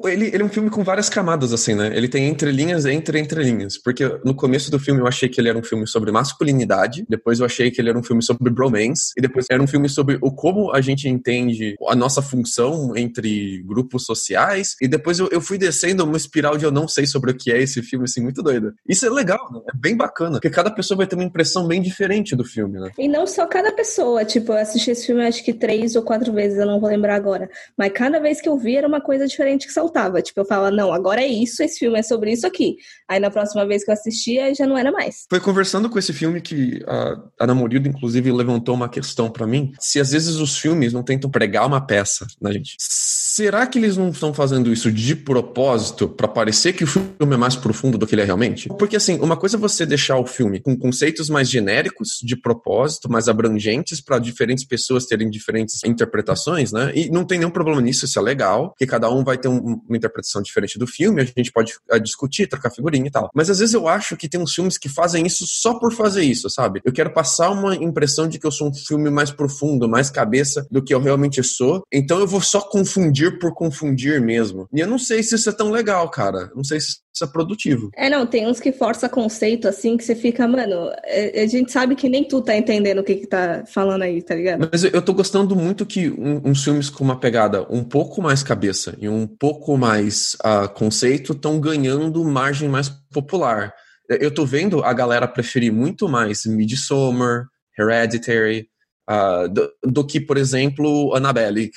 Ele, 0.08 0.26
ele 0.26 0.42
é 0.42 0.44
um 0.44 0.48
filme 0.48 0.70
com 0.70 0.82
várias 0.82 1.08
camadas, 1.08 1.52
assim, 1.52 1.74
né? 1.74 1.92
Ele 1.94 2.08
tem 2.08 2.28
entrelinhas 2.28 2.86
entre 2.86 3.18
entrelinhas. 3.18 3.78
Porque 3.78 4.04
no 4.24 4.34
começo 4.34 4.70
do 4.70 4.78
filme 4.78 5.00
eu 5.00 5.06
achei 5.06 5.28
que 5.28 5.40
ele 5.40 5.48
era 5.48 5.58
um 5.58 5.62
filme 5.62 5.86
sobre 5.86 6.10
masculinidade, 6.10 7.04
depois 7.08 7.40
eu 7.40 7.46
achei 7.46 7.70
que 7.70 7.80
ele 7.80 7.90
era 7.90 7.98
um 7.98 8.02
filme 8.02 8.22
sobre 8.22 8.50
bromance, 8.50 9.12
e 9.16 9.20
depois 9.20 9.46
era 9.50 9.62
um 9.62 9.66
filme 9.66 9.88
sobre 9.88 10.18
o 10.20 10.32
como 10.32 10.72
a 10.72 10.80
gente 10.80 11.08
entende 11.08 11.74
a 11.88 11.94
nossa 11.94 12.20
função 12.20 12.96
entre 12.96 13.62
grupos 13.64 14.04
sociais, 14.04 14.76
e 14.80 14.88
depois 14.88 15.18
eu, 15.18 15.28
eu 15.30 15.40
fui 15.40 15.58
descendo 15.58 16.04
uma 16.04 16.16
espiral 16.16 16.56
de 16.56 16.64
eu 16.64 16.70
não 16.70 16.88
sei 16.88 17.06
sobre 17.06 17.30
o 17.30 17.34
que 17.34 17.52
é 17.52 17.62
esse 17.62 17.82
filme, 17.82 18.04
assim, 18.04 18.20
muito 18.20 18.42
doida. 18.42 18.74
Isso 18.88 19.06
é 19.06 19.10
legal, 19.10 19.50
né? 19.52 19.60
É 19.72 19.76
bem 19.76 19.96
bacana, 19.96 20.32
porque 20.32 20.50
cada 20.50 20.70
pessoa 20.70 20.98
vai 20.98 21.06
ter 21.06 21.14
uma 21.14 21.24
impressão 21.24 21.66
bem 21.66 21.80
diferente 21.80 22.36
do 22.36 22.44
filme, 22.44 22.78
né? 22.78 22.90
E 22.98 23.08
não 23.08 23.26
só 23.26 23.46
cada 23.46 23.72
pessoa, 23.72 24.24
tipo, 24.24 24.52
eu 24.52 24.58
assisti 24.58 24.90
esse 24.90 25.06
filme 25.06 25.24
acho 25.24 25.44
que 25.44 25.52
três 25.52 25.94
ou 25.96 26.02
quatro 26.02 26.32
vezes, 26.32 26.58
eu 26.58 26.66
não 26.66 26.80
vou 26.80 26.88
lembrar 26.88 27.14
agora, 27.14 27.48
mas 27.76 27.92
cada 27.92 28.18
vez 28.18 28.40
que 28.40 28.48
eu 28.48 28.58
vi 28.58 28.76
era 28.76 28.88
uma 28.88 29.00
coisa 29.04 29.26
diferente 29.26 29.66
que 29.66 29.72
saltava. 29.72 30.20
Tipo, 30.20 30.40
eu 30.40 30.44
falava, 30.44 30.74
não, 30.74 30.92
agora 30.92 31.22
é 31.22 31.26
isso, 31.26 31.62
esse 31.62 31.78
filme 31.78 31.98
é 31.98 32.02
sobre 32.02 32.32
isso 32.32 32.46
aqui. 32.46 32.76
Aí 33.08 33.20
na 33.20 33.30
próxima 33.30 33.64
vez 33.66 33.84
que 33.84 33.90
eu 33.90 33.94
assistia, 33.94 34.52
já 34.54 34.66
não 34.66 34.76
era 34.76 34.90
mais. 34.90 35.26
Foi 35.30 35.38
conversando 35.38 35.88
com 35.88 35.98
esse 35.98 36.12
filme 36.12 36.40
que 36.40 36.82
a 36.86 37.20
Ana 37.40 37.54
Murilo, 37.54 37.86
inclusive, 37.86 38.32
levantou 38.32 38.74
uma 38.74 38.88
questão 38.88 39.30
para 39.30 39.46
mim. 39.46 39.72
Se 39.78 40.00
às 40.00 40.10
vezes 40.10 40.36
os 40.36 40.58
filmes 40.58 40.92
não 40.92 41.02
tentam 41.02 41.30
pregar 41.30 41.66
uma 41.66 41.80
peça 41.80 42.26
na 42.40 42.52
gente. 42.52 42.76
Será 42.80 43.66
que 43.66 43.78
eles 43.78 43.96
não 43.96 44.08
estão 44.08 44.32
fazendo 44.32 44.72
isso 44.72 44.90
de 44.90 45.14
propósito 45.14 46.08
para 46.08 46.26
parecer 46.26 46.72
que 46.72 46.84
o 46.84 46.86
filme 46.86 47.12
é 47.20 47.36
mais 47.36 47.56
profundo 47.56 47.98
do 47.98 48.06
que 48.06 48.14
ele 48.14 48.22
é 48.22 48.24
realmente? 48.24 48.68
Porque 48.78 48.96
assim, 48.96 49.18
uma 49.20 49.36
coisa 49.36 49.56
é 49.56 49.60
você 49.60 49.84
deixar 49.84 50.18
o 50.18 50.26
filme 50.26 50.60
com 50.60 50.76
conceitos 50.76 51.28
mais 51.28 51.50
genéricos, 51.50 52.20
de 52.22 52.36
propósito, 52.36 53.10
mais 53.10 53.28
abrangentes 53.28 54.00
para 54.00 54.18
diferentes 54.18 54.64
pessoas 54.64 55.06
terem 55.06 55.28
diferentes 55.28 55.82
interpretações, 55.84 56.72
né? 56.72 56.92
E 56.94 57.10
não 57.10 57.24
tem 57.24 57.38
nenhum 57.38 57.50
problema 57.50 57.80
nisso, 57.80 58.04
isso 58.04 58.18
é 58.18 58.22
legal, 58.22 58.74
que 58.78 58.86
cada 58.94 59.10
um 59.10 59.24
vai 59.24 59.36
ter 59.36 59.48
um, 59.48 59.80
uma 59.88 59.96
interpretação 59.96 60.40
diferente 60.40 60.78
do 60.78 60.86
filme, 60.86 61.20
a 61.20 61.24
gente 61.24 61.50
pode 61.50 61.74
uh, 61.92 61.98
discutir, 61.98 62.46
trocar 62.46 62.70
figurinha 62.70 63.08
e 63.08 63.10
tal. 63.10 63.28
Mas 63.34 63.50
às 63.50 63.58
vezes 63.58 63.74
eu 63.74 63.88
acho 63.88 64.16
que 64.16 64.28
tem 64.28 64.40
uns 64.40 64.54
filmes 64.54 64.78
que 64.78 64.88
fazem 64.88 65.26
isso 65.26 65.44
só 65.48 65.78
por 65.80 65.92
fazer 65.92 66.22
isso, 66.22 66.48
sabe? 66.48 66.80
Eu 66.84 66.92
quero 66.92 67.12
passar 67.12 67.50
uma 67.50 67.74
impressão 67.74 68.28
de 68.28 68.38
que 68.38 68.46
eu 68.46 68.52
sou 68.52 68.68
um 68.68 68.74
filme 68.74 69.10
mais 69.10 69.32
profundo, 69.32 69.88
mais 69.88 70.10
cabeça 70.10 70.64
do 70.70 70.82
que 70.82 70.94
eu 70.94 71.00
realmente 71.00 71.42
sou, 71.42 71.82
então 71.92 72.20
eu 72.20 72.26
vou 72.26 72.40
só 72.40 72.60
confundir 72.60 73.38
por 73.40 73.52
confundir 73.52 74.20
mesmo. 74.20 74.68
E 74.72 74.78
eu 74.78 74.86
não 74.86 74.98
sei 74.98 75.24
se 75.24 75.34
isso 75.34 75.50
é 75.50 75.52
tão 75.52 75.70
legal, 75.70 76.08
cara. 76.08 76.52
Não 76.54 76.62
sei 76.62 76.80
se 76.80 76.98
isso 77.14 77.24
é 77.24 77.26
produtivo. 77.28 77.90
É, 77.94 78.10
não, 78.10 78.26
tem 78.26 78.46
uns 78.46 78.58
que 78.58 78.72
força 78.72 79.08
conceito 79.08 79.68
assim 79.68 79.96
que 79.96 80.02
você 80.02 80.16
fica, 80.16 80.48
mano, 80.48 80.90
é, 81.04 81.42
a 81.42 81.46
gente 81.46 81.70
sabe 81.70 81.94
que 81.94 82.08
nem 82.08 82.24
tu 82.24 82.42
tá 82.42 82.56
entendendo 82.56 82.98
o 82.98 83.04
que 83.04 83.14
que 83.14 83.26
tá 83.26 83.64
falando 83.66 84.02
aí, 84.02 84.20
tá 84.20 84.34
ligado? 84.34 84.68
Mas 84.72 84.82
eu 84.82 85.00
tô 85.00 85.14
gostando 85.14 85.54
muito 85.54 85.86
que 85.86 86.10
um, 86.10 86.42
uns 86.44 86.64
filmes 86.64 86.90
com 86.90 87.04
uma 87.04 87.20
pegada 87.20 87.64
um 87.70 87.84
pouco 87.84 88.20
mais 88.20 88.42
cabeça 88.42 88.96
e 88.98 89.08
um 89.08 89.28
pouco 89.28 89.76
mais 89.78 90.36
uh, 90.44 90.68
conceito 90.74 91.32
estão 91.32 91.60
ganhando 91.60 92.24
margem 92.24 92.68
mais 92.68 92.88
popular. 93.12 93.72
Eu 94.08 94.34
tô 94.34 94.44
vendo 94.44 94.82
a 94.82 94.92
galera 94.92 95.28
preferir 95.28 95.72
muito 95.72 96.08
mais 96.08 96.44
Midsommar, 96.44 97.46
Hereditary, 97.78 98.66
uh, 99.08 99.48
do, 99.48 99.70
do, 99.84 100.04
que, 100.04 100.20
por 100.20 100.36
exemplo, 100.36 101.14
Annabelle, 101.14 101.70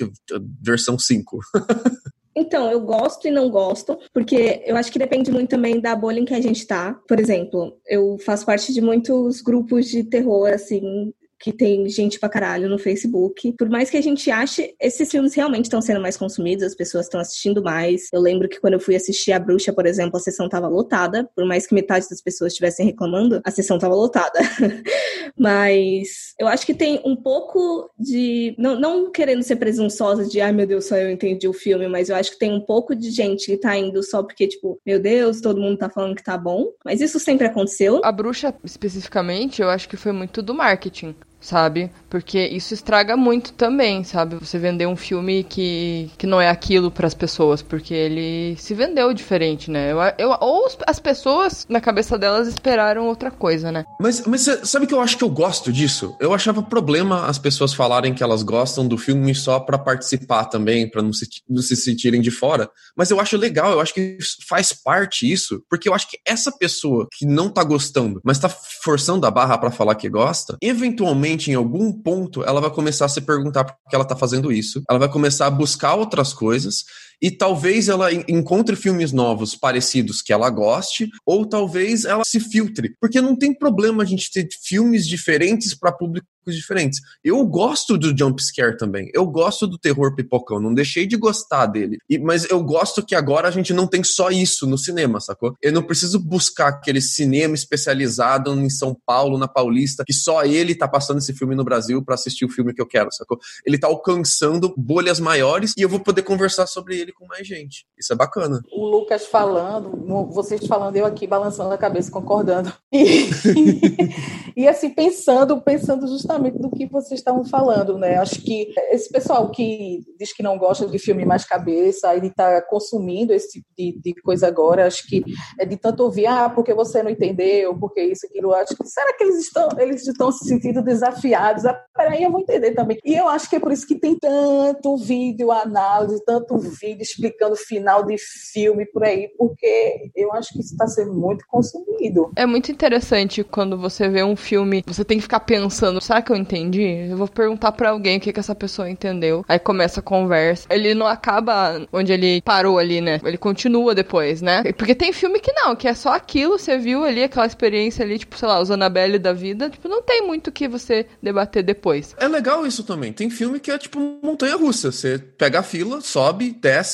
versão 0.61 0.97
5. 0.97 1.39
Então, 2.39 2.69
eu 2.71 2.79
gosto 2.79 3.27
e 3.27 3.31
não 3.31 3.49
gosto, 3.49 3.97
porque 4.13 4.61
eu 4.63 4.77
acho 4.77 4.91
que 4.91 4.99
depende 4.99 5.31
muito 5.31 5.49
também 5.49 5.81
da 5.81 5.95
bolha 5.95 6.19
em 6.19 6.25
que 6.25 6.35
a 6.35 6.39
gente 6.39 6.67
tá. 6.67 6.93
Por 7.07 7.19
exemplo, 7.19 7.75
eu 7.87 8.15
faço 8.19 8.45
parte 8.45 8.71
de 8.71 8.79
muitos 8.79 9.41
grupos 9.41 9.87
de 9.87 10.03
terror, 10.03 10.53
assim, 10.53 11.11
que 11.39 11.53
tem 11.53 11.87
gente 11.87 12.19
pra 12.19 12.29
caralho 12.29 12.69
no 12.69 12.79
Facebook. 12.79 13.53
Por 13.53 13.69
mais 13.69 13.89
que 13.89 13.97
a 13.97 14.01
gente 14.01 14.29
ache, 14.31 14.75
esses 14.79 15.09
filmes 15.09 15.33
realmente 15.33 15.65
estão 15.65 15.81
sendo 15.81 16.01
mais 16.01 16.17
consumidos, 16.17 16.63
as 16.63 16.75
pessoas 16.75 17.05
estão 17.05 17.19
assistindo 17.19 17.61
mais. 17.61 18.07
Eu 18.11 18.21
lembro 18.21 18.49
que 18.49 18.59
quando 18.59 18.73
eu 18.73 18.79
fui 18.79 18.95
assistir 18.95 19.31
A 19.31 19.39
Bruxa, 19.39 19.71
por 19.71 19.85
exemplo, 19.85 20.17
a 20.17 20.19
sessão 20.19 20.49
tava 20.49 20.67
lotada. 20.67 21.29
Por 21.35 21.45
mais 21.45 21.67
que 21.67 21.75
metade 21.75 22.07
das 22.09 22.21
pessoas 22.21 22.53
estivessem 22.53 22.85
reclamando, 22.85 23.41
a 23.43 23.51
sessão 23.51 23.77
tava 23.77 23.95
lotada. 23.95 24.39
Mas 25.37 26.33
eu 26.39 26.47
acho 26.47 26.65
que 26.65 26.73
tem 26.73 27.01
um 27.05 27.15
pouco 27.15 27.89
de. 27.99 28.55
Não, 28.57 28.79
não 28.79 29.11
querendo 29.11 29.43
ser 29.43 29.57
presunçosa 29.57 30.25
de, 30.25 30.41
ai 30.41 30.51
meu 30.51 30.65
Deus, 30.65 30.85
só 30.85 30.95
eu 30.95 31.11
entendi 31.11 31.47
o 31.47 31.53
filme, 31.53 31.87
mas 31.87 32.09
eu 32.09 32.15
acho 32.15 32.31
que 32.31 32.39
tem 32.39 32.51
um 32.51 32.61
pouco 32.61 32.95
de 32.95 33.11
gente 33.11 33.45
que 33.45 33.57
tá 33.57 33.77
indo 33.77 34.01
só 34.01 34.23
porque, 34.23 34.47
tipo, 34.47 34.79
meu 34.85 34.99
Deus, 34.99 35.41
todo 35.41 35.61
mundo 35.61 35.77
tá 35.77 35.89
falando 35.89 36.15
que 36.15 36.23
tá 36.23 36.37
bom. 36.37 36.71
Mas 36.83 37.01
isso 37.01 37.19
sempre 37.19 37.45
aconteceu. 37.45 38.01
A 38.03 38.11
bruxa, 38.11 38.53
especificamente, 38.63 39.61
eu 39.61 39.69
acho 39.69 39.87
que 39.87 39.97
foi 39.97 40.11
muito 40.11 40.41
do 40.41 40.53
marketing 40.53 41.15
sabe? 41.47 41.89
Porque 42.09 42.45
isso 42.45 42.73
estraga 42.73 43.15
muito 43.15 43.53
também, 43.53 44.03
sabe? 44.03 44.35
Você 44.35 44.59
vender 44.59 44.85
um 44.85 44.97
filme 44.97 45.45
que, 45.45 46.11
que 46.17 46.27
não 46.27 46.41
é 46.41 46.49
aquilo 46.49 46.91
para 46.91 47.07
as 47.07 47.13
pessoas, 47.13 47.61
porque 47.61 47.93
ele 47.93 48.57
se 48.57 48.73
vendeu 48.73 49.13
diferente, 49.13 49.71
né? 49.71 49.93
Eu, 49.93 49.97
eu, 50.17 50.37
ou 50.41 50.67
as 50.85 50.99
pessoas, 50.99 51.65
na 51.69 51.79
cabeça 51.79 52.17
delas, 52.17 52.49
esperaram 52.49 53.07
outra 53.07 53.31
coisa, 53.31 53.71
né? 53.71 53.85
Mas, 53.97 54.25
mas 54.25 54.41
sabe 54.63 54.87
que 54.87 54.93
eu 54.93 54.99
acho 54.99 55.17
que 55.17 55.23
eu 55.23 55.29
gosto 55.29 55.71
disso? 55.71 56.17
Eu 56.19 56.33
achava 56.33 56.61
problema 56.61 57.27
as 57.27 57.37
pessoas 57.37 57.73
falarem 57.73 58.13
que 58.13 58.23
elas 58.23 58.43
gostam 58.43 58.85
do 58.85 58.97
filme 58.97 59.33
só 59.33 59.57
para 59.57 59.77
participar 59.77 60.45
também, 60.45 60.89
para 60.89 61.01
não 61.01 61.13
se, 61.13 61.25
não 61.49 61.61
se 61.61 61.77
sentirem 61.77 62.19
de 62.19 62.31
fora. 62.31 62.69
Mas 62.93 63.09
eu 63.09 63.21
acho 63.21 63.37
legal, 63.37 63.71
eu 63.71 63.79
acho 63.79 63.93
que 63.93 64.17
faz 64.49 64.73
parte 64.73 65.31
isso, 65.31 65.63
porque 65.69 65.87
eu 65.87 65.93
acho 65.93 66.09
que 66.09 66.19
essa 66.25 66.51
pessoa 66.51 67.07
que 67.17 67.25
não 67.25 67.49
tá 67.49 67.63
gostando, 67.63 68.19
mas 68.21 68.37
tá 68.37 68.49
forçando 68.49 69.25
a 69.25 69.31
barra 69.31 69.57
para 69.57 69.71
falar 69.71 69.95
que 69.95 70.09
gosta, 70.09 70.57
eventualmente 70.61 71.36
em 71.51 71.53
algum 71.53 71.91
ponto, 71.91 72.43
ela 72.43 72.59
vai 72.59 72.71
começar 72.71 73.05
a 73.05 73.09
se 73.09 73.21
perguntar 73.21 73.63
por 73.63 73.75
que 73.89 73.95
ela 73.95 74.03
está 74.03 74.15
fazendo 74.15 74.51
isso. 74.51 74.81
Ela 74.89 74.99
vai 74.99 75.09
começar 75.09 75.45
a 75.45 75.51
buscar 75.51 75.95
outras 75.95 76.33
coisas 76.33 76.83
e 77.21 77.31
talvez 77.31 77.89
ela 77.89 78.11
encontre 78.13 78.75
filmes 78.75 79.11
novos 79.11 79.55
parecidos 79.55 80.21
que 80.21 80.33
ela 80.33 80.49
goste, 80.49 81.09
ou 81.25 81.45
talvez 81.47 82.05
ela 82.05 82.23
se 82.25 82.39
filtre, 82.39 82.95
porque 82.99 83.21
não 83.21 83.35
tem 83.35 83.53
problema 83.53 84.03
a 84.03 84.05
gente 84.05 84.31
ter 84.31 84.47
filmes 84.63 85.07
diferentes 85.07 85.73
para 85.73 85.91
públicos 85.91 86.29
diferentes. 86.55 86.99
Eu 87.23 87.45
gosto 87.45 87.97
do 87.97 88.17
jump 88.17 88.41
scare 88.41 88.77
também. 88.77 89.09
Eu 89.13 89.25
gosto 89.25 89.67
do 89.67 89.77
terror 89.77 90.15
pipocão, 90.15 90.59
não 90.59 90.73
deixei 90.73 91.05
de 91.05 91.17
gostar 91.17 91.65
dele. 91.65 91.97
E, 92.09 92.17
mas 92.17 92.49
eu 92.49 92.63
gosto 92.63 93.05
que 93.05 93.15
agora 93.15 93.47
a 93.47 93.51
gente 93.51 93.73
não 93.73 93.87
tem 93.87 94.03
só 94.03 94.29
isso 94.29 94.65
no 94.65 94.77
cinema, 94.77 95.19
sacou? 95.19 95.55
Eu 95.61 95.73
não 95.73 95.83
preciso 95.83 96.19
buscar 96.19 96.69
aquele 96.69 97.01
cinema 97.01 97.55
especializado 97.55 98.53
em 98.53 98.69
São 98.69 98.95
Paulo, 99.05 99.37
na 99.37 99.47
Paulista, 99.47 100.03
que 100.05 100.13
só 100.13 100.45
ele 100.45 100.75
tá 100.75 100.87
passando 100.87 101.17
esse 101.17 101.33
filme 101.33 101.55
no 101.55 101.63
Brasil 101.63 102.03
para 102.03 102.15
assistir 102.15 102.45
o 102.45 102.49
filme 102.49 102.73
que 102.73 102.81
eu 102.81 102.87
quero, 102.87 103.11
sacou? 103.11 103.37
Ele 103.65 103.77
tá 103.77 103.87
alcançando 103.87 104.73
bolhas 104.77 105.19
maiores 105.19 105.73
e 105.77 105.81
eu 105.81 105.89
vou 105.89 105.99
poder 105.99 106.21
conversar 106.21 106.67
sobre 106.67 106.97
ele 106.97 107.06
com 107.13 107.25
mais 107.25 107.47
gente. 107.47 107.85
Isso 107.97 108.13
é 108.13 108.15
bacana. 108.15 108.61
O 108.71 108.85
Lucas 108.85 109.25
falando, 109.25 109.91
vocês 110.31 110.65
falando, 110.65 110.95
eu 110.95 111.05
aqui 111.05 111.27
balançando 111.27 111.73
a 111.73 111.77
cabeça, 111.77 112.11
concordando. 112.11 112.71
E, 114.57 114.63
e 114.63 114.67
assim, 114.67 114.89
pensando, 114.89 115.61
pensando 115.61 116.07
justamente 116.07 116.57
do 116.57 116.71
que 116.71 116.87
vocês 116.87 117.19
estavam 117.19 117.43
falando, 117.45 117.97
né? 117.97 118.17
Acho 118.17 118.41
que 118.41 118.73
esse 118.89 119.09
pessoal 119.11 119.51
que 119.51 119.99
diz 120.17 120.33
que 120.33 120.41
não 120.41 120.57
gosta 120.57 120.87
de 120.87 120.97
filme 120.97 121.25
mais 121.25 121.45
cabeça, 121.45 122.15
ele 122.15 122.27
está 122.27 122.61
consumindo 122.63 123.33
esse 123.33 123.49
tipo 123.49 123.67
de, 123.77 123.99
de, 124.01 124.13
coisa 124.21 124.47
agora, 124.47 124.87
acho 124.87 125.07
que 125.07 125.23
é 125.59 125.65
de 125.65 125.77
tanto 125.77 126.03
ouvir, 126.03 126.25
ah, 126.25 126.49
porque 126.49 126.73
você 126.73 127.03
não 127.03 127.11
entendeu, 127.11 127.77
porque 127.77 128.01
isso, 128.01 128.25
aquilo, 128.25 128.53
acho 128.53 128.75
que 128.75 128.87
será 128.87 129.13
que 129.13 129.23
eles 129.23 129.45
estão, 129.45 129.69
eles 129.77 130.07
estão 130.07 130.31
se 130.31 130.45
sentindo 130.45 130.81
desafiados 130.81 131.65
a 131.65 131.73
peraí, 131.95 132.23
eu 132.23 132.31
vou 132.31 132.41
entender 132.41 132.71
também. 132.71 132.97
E 133.03 133.15
eu 133.15 133.27
acho 133.27 133.49
que 133.49 133.55
é 133.55 133.59
por 133.59 133.71
isso 133.71 133.87
que 133.87 133.99
tem 133.99 134.17
tanto 134.17 134.97
vídeo 134.97 135.51
análise, 135.51 136.23
tanto 136.25 136.57
vídeo 136.57 136.96
explicando 137.01 137.53
o 137.53 137.57
final 137.57 138.05
de 138.05 138.15
filme 138.17 138.85
por 138.85 139.03
aí, 139.03 139.29
porque 139.37 140.11
eu 140.15 140.33
acho 140.33 140.53
que 140.53 140.59
isso 140.59 140.73
está 140.73 140.87
sendo 140.87 141.13
muito 141.13 141.45
consumido. 141.47 142.31
É 142.35 142.45
muito 142.45 142.71
interessante 142.71 143.43
quando 143.43 143.77
você 143.77 144.09
vê 144.09 144.23
um 144.23 144.35
filme, 144.35 144.83
você 144.85 145.03
tem 145.03 145.17
que 145.17 145.23
ficar 145.23 145.41
pensando, 145.41 146.01
será 146.01 146.21
que 146.21 146.31
eu 146.31 146.35
entendi? 146.35 147.09
Eu 147.09 147.17
vou 147.17 147.27
perguntar 147.27 147.71
para 147.71 147.89
alguém 147.89 148.17
o 148.17 148.21
que, 148.21 148.33
que 148.33 148.39
essa 148.39 148.55
pessoa 148.55 148.89
entendeu. 148.89 149.43
Aí 149.47 149.59
começa 149.59 149.99
a 149.99 150.03
conversa. 150.03 150.67
Ele 150.69 150.93
não 150.93 151.07
acaba 151.07 151.85
onde 151.91 152.11
ele 152.11 152.41
parou 152.41 152.77
ali, 152.77 153.01
né? 153.01 153.19
Ele 153.23 153.37
continua 153.37 153.93
depois, 153.93 154.41
né? 154.41 154.63
Porque 154.73 154.95
tem 154.95 155.11
filme 155.11 155.39
que 155.39 155.51
não, 155.51 155.75
que 155.75 155.87
é 155.87 155.93
só 155.93 156.13
aquilo, 156.13 156.57
você 156.57 156.77
viu 156.77 157.03
ali 157.03 157.23
aquela 157.23 157.45
experiência 157.45 158.03
ali, 158.03 158.19
tipo, 158.19 158.37
sei 158.37 158.47
lá, 158.47 158.59
os 158.59 158.71
Annabelle 158.71 159.19
da 159.19 159.33
vida, 159.33 159.69
tipo, 159.69 159.87
não 159.87 160.01
tem 160.01 160.25
muito 160.25 160.47
o 160.47 160.51
que 160.51 160.67
você 160.67 161.05
debater 161.21 161.63
depois. 161.63 162.15
É 162.17 162.27
legal 162.27 162.65
isso 162.65 162.83
também. 162.83 163.11
Tem 163.13 163.29
filme 163.29 163.59
que 163.59 163.71
é 163.71 163.77
tipo 163.77 163.99
montanha 164.23 164.55
russa. 164.55 164.91
Você 164.91 165.17
pega 165.17 165.59
a 165.59 165.63
fila, 165.63 166.01
sobe, 166.01 166.51
desce, 166.51 166.86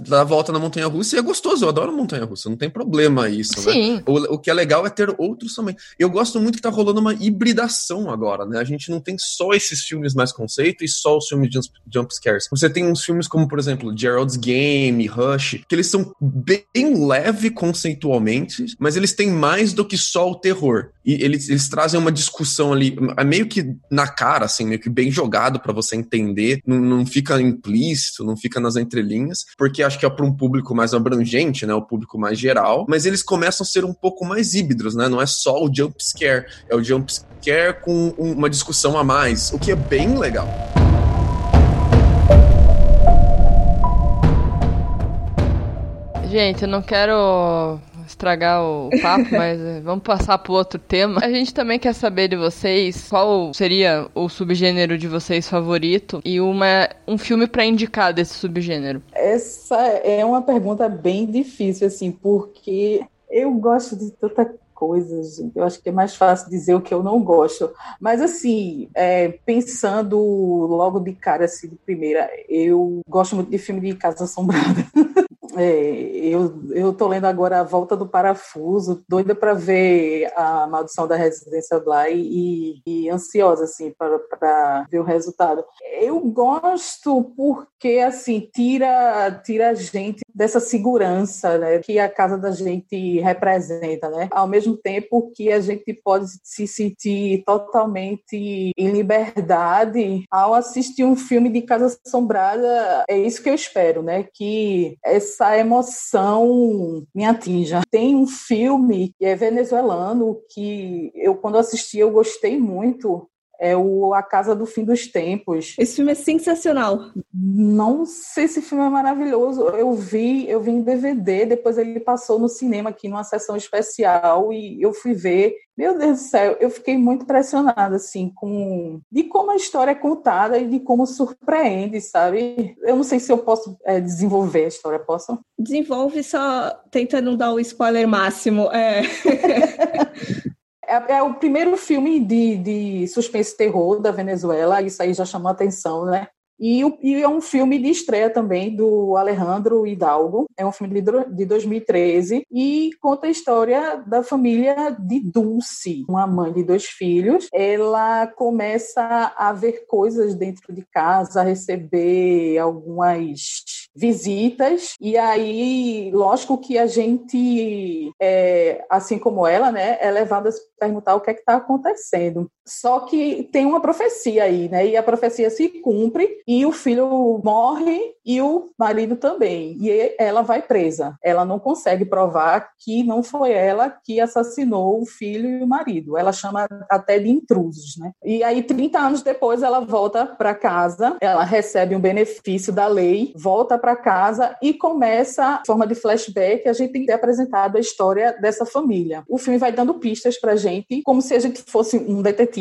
dá 0.00 0.20
a 0.20 0.24
volta 0.24 0.52
na 0.52 0.58
montanha 0.58 0.86
russa 0.86 1.16
e 1.16 1.18
é 1.18 1.22
gostoso. 1.22 1.64
Eu 1.64 1.68
adoro 1.68 1.96
montanha 1.96 2.24
russa, 2.24 2.48
não 2.48 2.56
tem 2.56 2.70
problema 2.70 3.28
isso, 3.28 3.64
né? 3.66 3.72
Sim. 3.72 3.96
né? 3.96 4.02
O, 4.06 4.34
o 4.34 4.38
que 4.38 4.50
é 4.50 4.54
legal 4.54 4.86
é 4.86 4.90
ter 4.90 5.14
outros 5.18 5.54
também. 5.54 5.76
Eu 5.98 6.10
gosto 6.10 6.40
muito 6.40 6.56
que 6.56 6.62
tá 6.62 6.70
rolando 6.70 7.00
uma 7.00 7.14
hibridação 7.14 8.10
agora, 8.10 8.44
né? 8.44 8.58
A 8.58 8.64
gente 8.64 8.90
não 8.90 9.00
tem 9.00 9.16
só 9.18 9.52
esses 9.52 9.82
filmes 9.82 10.14
mais 10.14 10.32
conceito 10.32 10.84
e 10.84 10.88
só 10.88 11.16
os 11.16 11.28
filmes 11.28 11.50
de 11.50 11.54
jump, 11.56 11.68
jump 11.92 12.14
scares. 12.14 12.48
Você 12.50 12.68
tem 12.68 12.84
uns 12.86 13.04
filmes 13.04 13.28
como, 13.28 13.48
por 13.48 13.58
exemplo, 13.58 13.96
Gerald's 13.96 14.36
Game, 14.36 15.06
Rush, 15.06 15.60
que 15.68 15.74
eles 15.74 15.86
são 15.86 16.14
bem 16.20 17.06
leve 17.06 17.50
conceitualmente, 17.50 18.74
mas 18.78 18.96
eles 18.96 19.12
têm 19.12 19.30
mais 19.30 19.72
do 19.72 19.84
que 19.84 19.96
só 19.96 20.30
o 20.30 20.34
terror. 20.34 20.90
E 21.04 21.14
eles, 21.14 21.48
eles 21.48 21.68
trazem 21.68 21.98
uma 21.98 22.12
discussão 22.12 22.72
ali, 22.72 22.96
é 23.16 23.24
meio 23.24 23.46
que 23.46 23.74
na 23.90 24.06
cara, 24.06 24.44
assim, 24.44 24.64
meio 24.64 24.80
que 24.80 24.88
bem 24.88 25.10
jogado 25.10 25.58
para 25.58 25.72
você 25.72 25.96
entender, 25.96 26.60
não, 26.66 26.80
não 26.80 27.06
fica 27.06 27.40
implícito, 27.40 28.24
não 28.24 28.36
fica 28.36 28.60
nas 28.60 28.76
entrelinhas, 28.76 29.44
porque 29.58 29.82
acho 29.82 29.98
que 29.98 30.06
é 30.06 30.10
para 30.10 30.24
um 30.24 30.32
público 30.32 30.74
mais 30.74 30.94
abrangente, 30.94 31.66
né, 31.66 31.74
o 31.74 31.82
público 31.82 32.18
mais 32.18 32.38
geral, 32.38 32.86
mas 32.88 33.04
eles 33.04 33.22
começam 33.22 33.64
a 33.64 33.66
ser 33.66 33.84
um 33.84 33.92
pouco 33.92 34.24
mais 34.24 34.54
híbridos, 34.54 34.94
né, 34.94 35.08
não 35.08 35.20
é 35.20 35.26
só 35.26 35.62
o 35.62 35.70
jump 35.74 35.96
scare, 36.00 36.46
é 36.68 36.76
o 36.76 36.82
jump 36.82 37.12
scare 37.12 37.80
com 37.82 38.10
uma 38.16 38.48
discussão 38.48 38.96
a 38.96 39.02
mais, 39.02 39.52
o 39.52 39.58
que 39.58 39.72
é 39.72 39.76
bem 39.76 40.16
legal. 40.16 40.48
Gente, 46.30 46.62
eu 46.62 46.68
não 46.68 46.80
quero 46.80 47.78
estragar 48.12 48.62
o 48.62 48.90
papo, 49.00 49.26
mas 49.32 49.60
eh, 49.60 49.80
vamos 49.80 50.04
passar 50.04 50.38
para 50.38 50.52
outro 50.52 50.78
tema. 50.78 51.20
A 51.22 51.30
gente 51.30 51.52
também 51.52 51.78
quer 51.78 51.94
saber 51.94 52.28
de 52.28 52.36
vocês 52.36 53.08
qual 53.08 53.52
seria 53.52 54.06
o 54.14 54.28
subgênero 54.28 54.96
de 54.96 55.08
vocês 55.08 55.48
favorito 55.48 56.20
e 56.24 56.40
uma, 56.40 56.88
um 57.06 57.18
filme 57.18 57.46
para 57.46 57.64
indicar 57.64 58.12
desse 58.12 58.34
subgênero. 58.34 59.02
Essa 59.12 59.76
é 59.76 60.24
uma 60.24 60.42
pergunta 60.42 60.88
bem 60.88 61.26
difícil, 61.26 61.86
assim, 61.86 62.10
porque 62.12 63.02
eu 63.30 63.52
gosto 63.54 63.96
de 63.96 64.10
tanta 64.12 64.44
coisas. 64.82 65.40
Eu 65.54 65.62
acho 65.62 65.80
que 65.80 65.90
é 65.90 65.92
mais 65.92 66.16
fácil 66.16 66.50
dizer 66.50 66.74
o 66.74 66.80
que 66.80 66.92
eu 66.92 67.04
não 67.04 67.22
gosto. 67.22 67.70
Mas, 68.00 68.20
assim, 68.20 68.88
é, 68.94 69.28
pensando 69.46 70.18
logo 70.18 70.98
de 70.98 71.12
cara, 71.12 71.44
assim, 71.44 71.68
de 71.68 71.76
primeira, 71.76 72.28
eu 72.48 73.00
gosto 73.08 73.36
muito 73.36 73.48
de 73.48 73.58
filme 73.58 73.80
de 73.80 73.94
Casa 73.94 74.24
Assombrada. 74.24 74.84
É, 75.54 75.90
eu, 76.30 76.62
eu 76.70 76.92
tô 76.92 77.08
lendo 77.08 77.26
agora 77.26 77.60
A 77.60 77.64
Volta 77.64 77.96
do 77.96 78.06
Parafuso, 78.06 79.04
doida 79.08 79.34
para 79.34 79.54
ver 79.54 80.32
a 80.36 80.66
Maldição 80.66 81.06
da 81.06 81.16
Residência 81.16 81.80
Bly 81.80 82.12
e, 82.14 82.82
e 82.86 83.10
ansiosa, 83.10 83.64
assim, 83.64 83.92
para 83.98 84.86
ver 84.90 85.00
o 85.00 85.04
resultado. 85.04 85.64
Eu 86.00 86.20
gosto 86.20 87.32
porque, 87.36 87.98
assim, 87.98 88.48
tira, 88.54 89.42
tira 89.44 89.70
a 89.70 89.74
gente 89.74 90.22
dessa 90.34 90.60
segurança 90.60 91.58
né, 91.58 91.78
que 91.80 91.98
a 91.98 92.08
casa 92.08 92.38
da 92.38 92.50
gente 92.50 93.20
representa, 93.20 94.08
né? 94.10 94.28
Ao 94.30 94.46
mesmo 94.46 94.76
tempo 94.76 95.30
que 95.34 95.52
a 95.52 95.60
gente 95.60 95.92
pode 95.92 96.26
se 96.42 96.66
sentir 96.66 97.42
totalmente 97.44 98.72
em 98.76 98.90
liberdade 98.90 100.24
ao 100.30 100.54
assistir 100.54 101.04
um 101.04 101.16
filme 101.16 101.50
de 101.50 101.62
Casa 101.62 101.98
Assombrada, 102.06 103.04
é 103.08 103.18
isso 103.18 103.42
que 103.42 103.50
eu 103.50 103.54
espero, 103.54 104.02
né? 104.02 104.26
Que 104.32 104.96
essa 105.04 105.56
emoção 105.58 106.11
me 107.14 107.24
atinja. 107.24 107.82
Tem 107.90 108.14
um 108.14 108.26
filme 108.26 109.14
que 109.18 109.24
é 109.24 109.34
venezuelano 109.34 110.40
que 110.50 111.12
eu 111.14 111.34
quando 111.36 111.58
assisti 111.58 111.98
eu 111.98 112.10
gostei 112.10 112.58
muito, 112.58 113.28
é 113.62 113.76
o 113.76 114.12
A 114.12 114.24
Casa 114.24 114.56
do 114.56 114.66
Fim 114.66 114.84
dos 114.84 115.06
Tempos. 115.06 115.76
Esse 115.78 115.94
filme 115.94 116.10
é 116.10 116.16
sensacional. 116.16 117.12
Não 117.32 118.04
sei 118.04 118.48
se 118.48 118.60
filme 118.60 118.84
é 118.84 118.88
maravilhoso. 118.90 119.62
Eu 119.68 119.92
vi, 119.94 120.50
eu 120.50 120.60
vi 120.60 120.72
em 120.72 120.82
DVD, 120.82 121.46
depois 121.46 121.78
ele 121.78 122.00
passou 122.00 122.40
no 122.40 122.48
cinema 122.48 122.90
aqui 122.90 123.08
numa 123.08 123.22
sessão 123.22 123.56
especial 123.56 124.52
e 124.52 124.82
eu 124.82 124.92
fui 124.92 125.14
ver. 125.14 125.54
Meu 125.78 125.96
Deus 125.96 126.18
do 126.18 126.24
céu, 126.24 126.56
eu 126.60 126.68
fiquei 126.68 126.98
muito 126.98 127.22
impressionada 127.22 127.96
assim 127.96 128.30
com 128.34 129.00
de 129.10 129.22
como 129.24 129.52
a 129.52 129.56
história 129.56 129.92
é 129.92 129.94
contada 129.94 130.58
e 130.58 130.68
de 130.68 130.80
como 130.80 131.06
surpreende, 131.06 132.00
sabe? 132.00 132.76
Eu 132.82 132.96
não 132.96 133.04
sei 133.04 133.20
se 133.20 133.32
eu 133.32 133.38
posso 133.38 133.78
é, 133.84 134.00
desenvolver 134.00 134.64
a 134.64 134.68
história, 134.68 134.98
posso? 134.98 135.38
Desenvolve 135.58 136.22
só 136.24 136.70
tenta 136.90 137.20
não 137.20 137.36
dar 137.36 137.52
o 137.52 137.60
spoiler 137.60 138.06
máximo. 138.08 138.70
É. 138.72 139.02
É, 140.92 141.14
é, 141.14 141.22
o 141.22 141.32
primeiro 141.32 141.74
filme 141.78 142.20
de, 142.20 142.58
de 142.58 143.08
suspense 143.08 143.56
terror 143.56 143.98
da 143.98 144.10
Venezuela, 144.10 144.82
isso 144.82 145.02
aí 145.02 145.14
já 145.14 145.24
chamou 145.24 145.48
a 145.48 145.52
atenção, 145.52 146.04
né? 146.04 146.28
E, 146.60 146.82
e, 147.02 147.22
é 147.22 147.28
um 147.28 147.40
filme 147.40 147.78
de 147.78 147.88
estreia 147.88 148.28
também 148.28 148.76
do 148.76 149.16
Alejandro 149.16 149.86
Hidalgo. 149.86 150.46
É 150.56 150.64
um 150.64 150.70
filme 150.70 151.00
de, 151.00 151.10
de 151.34 151.46
2013 151.46 152.46
e 152.52 152.90
conta 153.00 153.26
a 153.26 153.30
história 153.30 153.96
da 154.06 154.22
família 154.22 154.90
de 154.90 155.18
Dulce, 155.18 156.04
uma 156.08 156.26
mãe 156.26 156.52
de 156.52 156.62
dois 156.62 156.84
filhos. 156.84 157.48
Ela 157.52 158.26
começa 158.26 159.32
a 159.36 159.52
ver 159.52 159.86
coisas 159.88 160.34
dentro 160.34 160.72
de 160.72 160.84
casa, 160.92 161.40
a 161.40 161.44
receber 161.44 162.58
algumas 162.58 163.81
visitas 163.94 164.94
e 165.00 165.16
aí, 165.18 166.10
lógico 166.12 166.58
que 166.58 166.78
a 166.78 166.86
gente, 166.86 168.10
é, 168.20 168.84
assim 168.88 169.18
como 169.18 169.46
ela, 169.46 169.70
né, 169.70 169.98
é 170.00 170.10
levada 170.10 170.48
a 170.48 170.52
se 170.52 170.60
perguntar 170.78 171.14
o 171.14 171.20
que 171.20 171.30
é 171.30 171.34
que 171.34 171.40
está 171.40 171.56
acontecendo. 171.56 172.50
Só 172.66 173.00
que 173.00 173.48
tem 173.52 173.66
uma 173.66 173.80
profecia 173.80 174.44
aí, 174.44 174.68
né? 174.68 174.86
E 174.86 174.96
a 174.96 175.02
profecia 175.02 175.50
se 175.50 175.68
cumpre 175.68 176.28
e 176.46 176.64
o 176.64 176.72
filho 176.72 177.40
morre 177.44 178.12
e 178.24 178.40
o 178.40 178.70
marido 178.78 179.16
também. 179.16 179.76
E 179.80 180.14
ela 180.18 180.42
vai 180.42 180.62
presa. 180.62 181.16
Ela 181.22 181.44
não 181.44 181.58
consegue 181.58 182.04
provar 182.04 182.70
que 182.78 183.02
não 183.02 183.22
foi 183.22 183.52
ela 183.52 183.90
que 183.90 184.20
assassinou 184.20 185.00
o 185.00 185.06
filho 185.06 185.48
e 185.48 185.62
o 185.62 185.66
marido. 185.66 186.16
Ela 186.16 186.32
chama 186.32 186.66
até 186.88 187.18
de 187.18 187.28
intrusos, 187.28 187.96
né? 187.98 188.12
E 188.24 188.42
aí 188.42 188.62
30 188.62 188.98
anos 188.98 189.22
depois 189.22 189.62
ela 189.62 189.80
volta 189.80 190.26
para 190.26 190.54
casa, 190.54 191.16
ela 191.20 191.44
recebe 191.44 191.96
um 191.96 192.00
benefício 192.00 192.72
da 192.72 192.86
lei, 192.86 193.32
volta 193.36 193.78
para 193.78 193.96
casa 193.96 194.56
e 194.62 194.72
começa, 194.72 195.60
em 195.62 195.66
forma 195.66 195.86
de 195.86 195.94
flashback, 195.94 196.68
a 196.68 196.72
gente 196.72 196.92
tem 196.92 197.02
que 197.02 197.06
ter 197.08 197.14
apresentado 197.14 197.76
a 197.76 197.80
história 197.80 198.36
dessa 198.40 198.64
família. 198.64 199.24
O 199.28 199.38
filme 199.38 199.58
vai 199.58 199.72
dando 199.72 199.94
pistas 199.94 200.38
pra 200.38 200.56
gente, 200.56 201.02
como 201.02 201.20
se 201.20 201.34
a 201.34 201.38
gente 201.38 201.62
fosse 201.66 201.96
um 201.96 202.22
detetive, 202.22 202.51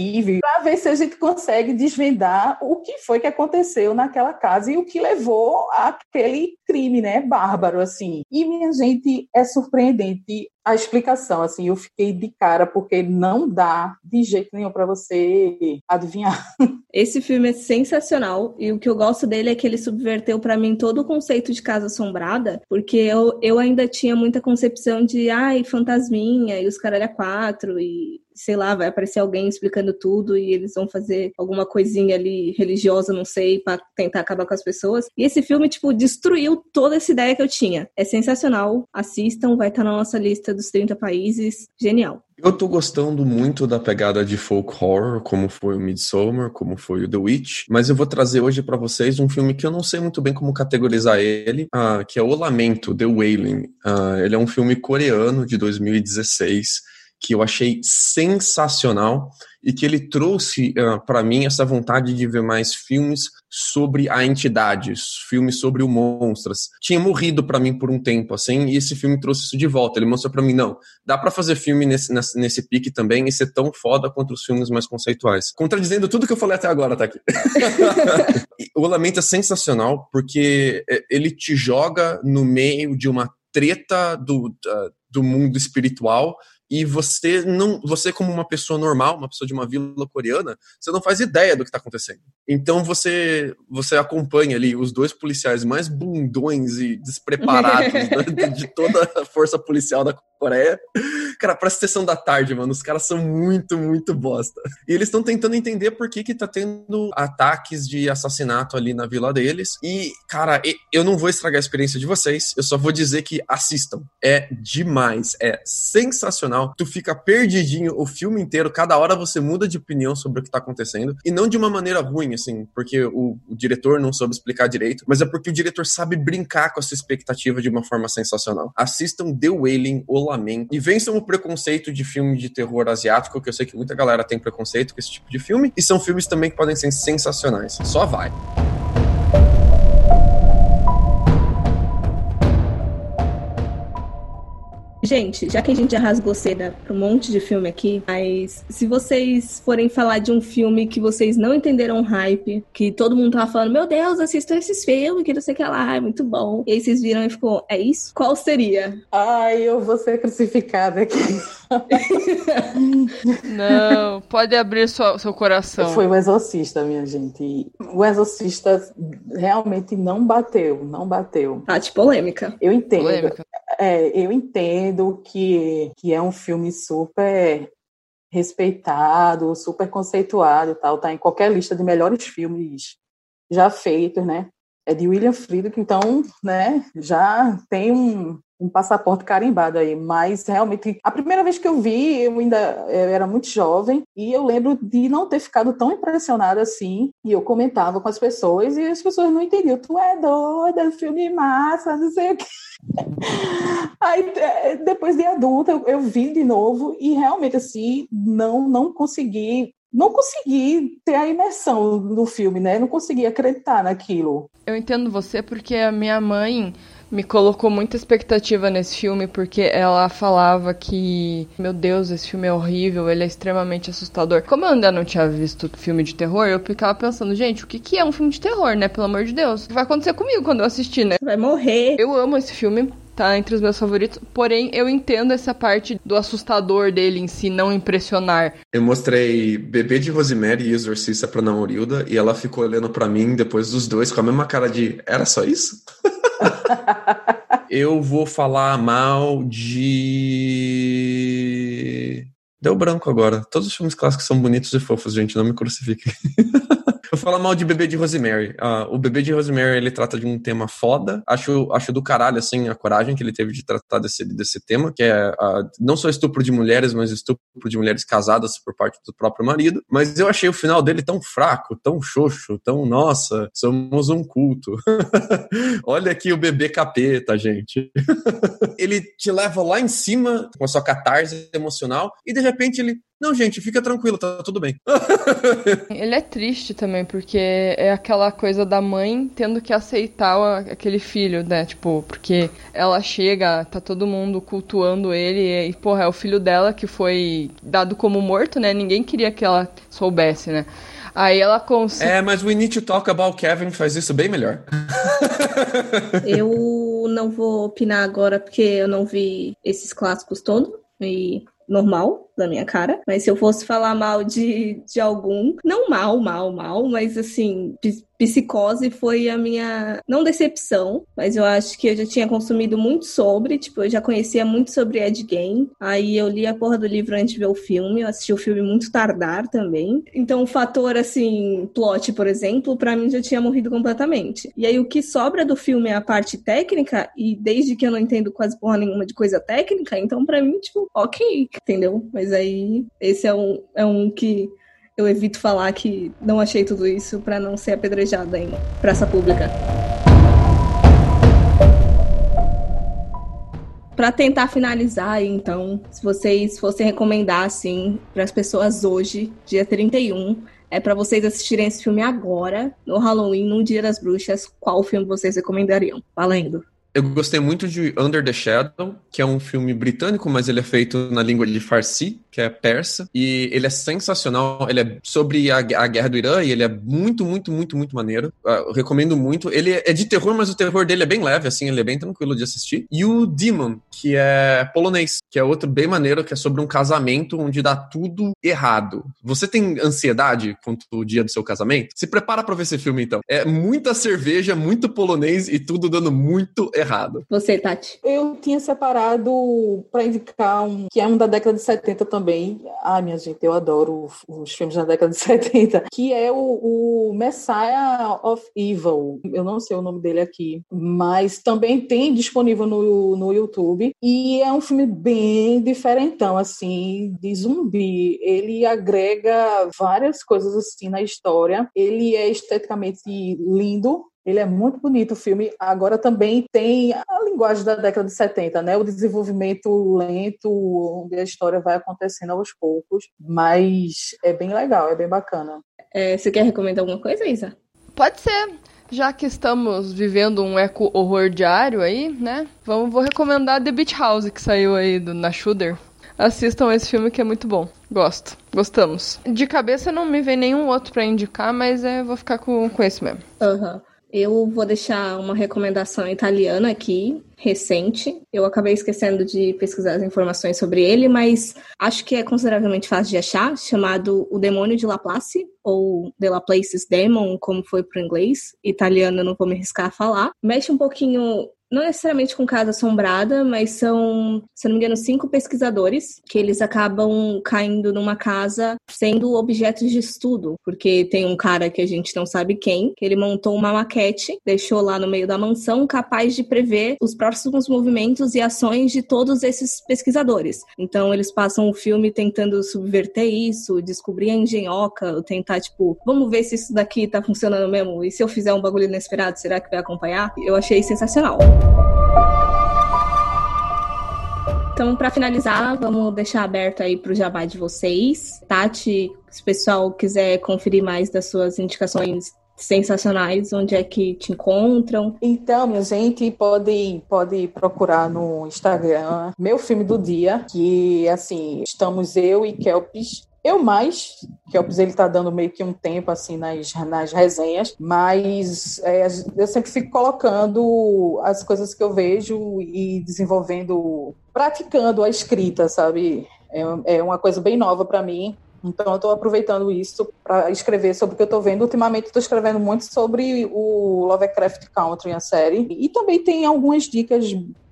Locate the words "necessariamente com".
471.84-472.46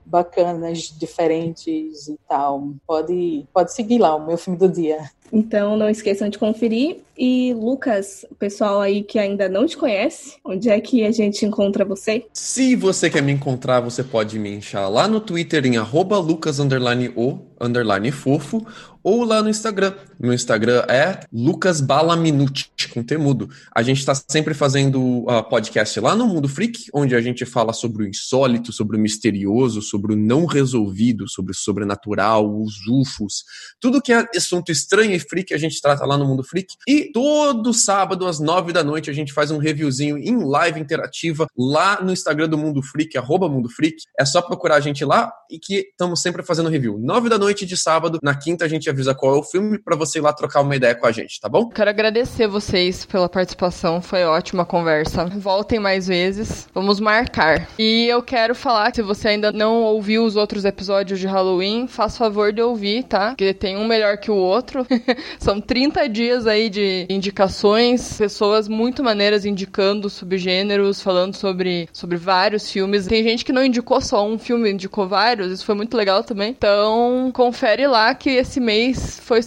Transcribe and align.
bacanas, 0.09 0.93
diferentes 0.97 2.07
e 2.07 2.17
tal. 2.27 2.71
Pode, 2.85 3.45
pode 3.53 3.73
seguir 3.73 3.99
lá, 3.99 4.15
o 4.15 4.25
meu 4.25 4.37
filme 4.37 4.57
do 4.57 4.67
dia. 4.67 5.09
Então 5.31 5.77
não 5.77 5.89
esqueçam 5.89 6.29
de 6.29 6.37
conferir. 6.37 6.97
E 7.17 7.53
Lucas, 7.53 8.25
o 8.31 8.35
pessoal 8.35 8.81
aí 8.81 9.03
que 9.03 9.19
ainda 9.19 9.47
não 9.47 9.65
te 9.65 9.77
conhece, 9.77 10.37
onde 10.43 10.69
é 10.69 10.79
que 10.79 11.03
a 11.03 11.11
gente 11.11 11.45
encontra 11.45 11.85
você? 11.85 12.25
Se 12.33 12.75
você 12.75 13.09
quer 13.09 13.21
me 13.21 13.31
encontrar, 13.31 13.79
você 13.79 14.03
pode 14.03 14.39
me 14.39 14.49
enxar 14.49 14.89
lá 14.89 15.07
no 15.07 15.19
Twitter 15.19 15.65
em 15.65 15.77
arroba 15.77 16.17
lucas 16.17 16.59
underline 16.59 17.11
o 17.15 17.39
underline 17.59 18.11
fofo 18.11 18.65
ou 19.03 19.23
lá 19.23 19.43
no 19.43 19.49
Instagram. 19.49 19.93
Meu 20.21 20.33
Instagram 20.33 20.83
é 20.89 21.21
Lucas 21.31 21.79
Balaminute, 21.79 22.69
com 22.93 23.01
temudo. 23.01 23.49
A 23.73 23.81
gente 23.81 23.99
está 23.99 24.13
sempre 24.13 24.53
fazendo 24.53 24.99
uh, 24.99 25.41
podcast 25.49 25.97
lá 26.01 26.13
no 26.13 26.27
Mundo 26.27 26.49
Freak, 26.49 26.87
onde 26.93 27.15
a 27.15 27.21
gente 27.21 27.45
fala 27.45 27.71
sobre 27.71 28.03
o 28.03 28.05
insólito, 28.05 28.73
sobre 28.73 28.97
o 28.97 28.99
misterioso, 28.99 29.81
sobre 29.81 30.13
o 30.13 30.17
não 30.17 30.45
resolvido, 30.45 31.25
sobre 31.29 31.53
o 31.53 31.55
sobrenatural, 31.55 32.53
os 32.61 32.85
UFOs, 32.85 33.45
tudo 33.79 34.01
que 34.01 34.11
é 34.11 34.27
assunto 34.35 34.73
estranho 34.73 35.13
e 35.13 35.19
freak 35.19 35.53
a 35.53 35.57
gente 35.57 35.81
trata 35.81 36.05
lá 36.05 36.17
no 36.17 36.25
Mundo 36.25 36.43
Freak. 36.43 36.75
E 36.85 37.13
todo 37.13 37.73
sábado 37.73 38.27
às 38.27 38.41
nove 38.41 38.73
da 38.73 38.83
noite 38.83 39.09
a 39.09 39.13
gente 39.13 39.31
faz 39.31 39.51
um 39.51 39.57
reviewzinho 39.57 40.17
em 40.17 40.43
live 40.43 40.81
interativa 40.81 41.47
lá 41.57 42.03
no 42.03 42.11
Instagram 42.11 42.49
do 42.49 42.57
Mundo 42.57 42.83
Freak, 42.83 43.17
arroba 43.17 43.47
Mundo 43.47 43.69
Freak. 43.69 44.03
É 44.19 44.25
só 44.25 44.41
procurar 44.41 44.75
a 44.75 44.81
gente 44.81 45.05
lá 45.05 45.31
e 45.49 45.57
que 45.57 45.87
estamos 45.91 46.21
sempre 46.21 46.43
fazendo 46.43 46.67
review. 46.67 46.97
Nove 46.99 47.29
da 47.29 47.37
noite 47.37 47.65
de 47.65 47.77
sábado, 47.77 48.19
na 48.21 48.35
quinta 48.35 48.65
a 48.65 48.67
gente 48.67 48.89
avisa 48.89 49.15
qual 49.15 49.35
é 49.35 49.37
o 49.37 49.43
filme 49.43 49.79
para 49.79 49.95
você 49.95 50.08
ir 50.17 50.21
lá 50.21 50.33
trocar 50.33 50.61
uma 50.61 50.75
ideia 50.75 50.95
com 50.95 51.05
a 51.05 51.11
gente, 51.11 51.39
tá 51.39 51.47
bom? 51.47 51.69
Quero 51.69 51.89
agradecer 51.89 52.47
vocês 52.47 53.05
pela 53.05 53.29
participação, 53.29 54.01
foi 54.01 54.23
ótima 54.23 54.65
conversa. 54.65 55.25
Voltem 55.25 55.79
mais 55.79 56.07
vezes, 56.07 56.67
vamos 56.73 56.99
marcar. 56.99 57.67
E 57.77 58.07
eu 58.07 58.21
quero 58.21 58.55
falar 58.55 58.93
se 58.93 59.01
você 59.01 59.29
ainda 59.29 59.51
não 59.51 59.83
ouviu 59.83 60.23
os 60.23 60.35
outros 60.35 60.65
episódios 60.65 61.19
de 61.19 61.27
Halloween, 61.27 61.87
faz 61.87 62.17
favor 62.17 62.51
de 62.51 62.61
ouvir, 62.61 63.03
tá? 63.03 63.29
Porque 63.29 63.53
tem 63.53 63.77
um 63.77 63.85
melhor 63.85 64.17
que 64.17 64.31
o 64.31 64.35
outro. 64.35 64.85
São 65.39 65.61
30 65.61 66.07
dias 66.09 66.47
aí 66.47 66.69
de 66.69 67.05
indicações, 67.09 68.17
pessoas 68.17 68.67
muito 68.67 69.03
maneiras 69.03 69.45
indicando 69.45 70.09
subgêneros, 70.09 71.01
falando 71.01 71.35
sobre, 71.35 71.87
sobre 71.93 72.17
vários 72.17 72.71
filmes. 72.71 73.07
Tem 73.07 73.23
gente 73.23 73.45
que 73.45 73.53
não 73.53 73.63
indicou 73.63 74.01
só 74.01 74.25
um 74.25 74.37
filme, 74.37 74.71
indicou 74.71 75.07
vários, 75.07 75.51
isso 75.51 75.65
foi 75.65 75.75
muito 75.75 75.95
legal 75.95 76.23
também. 76.23 76.49
Então, 76.49 77.31
confere 77.33 77.87
lá 77.87 78.13
que 78.13 78.29
esse 78.29 78.59
mês 78.59 79.19
foi 79.23 79.41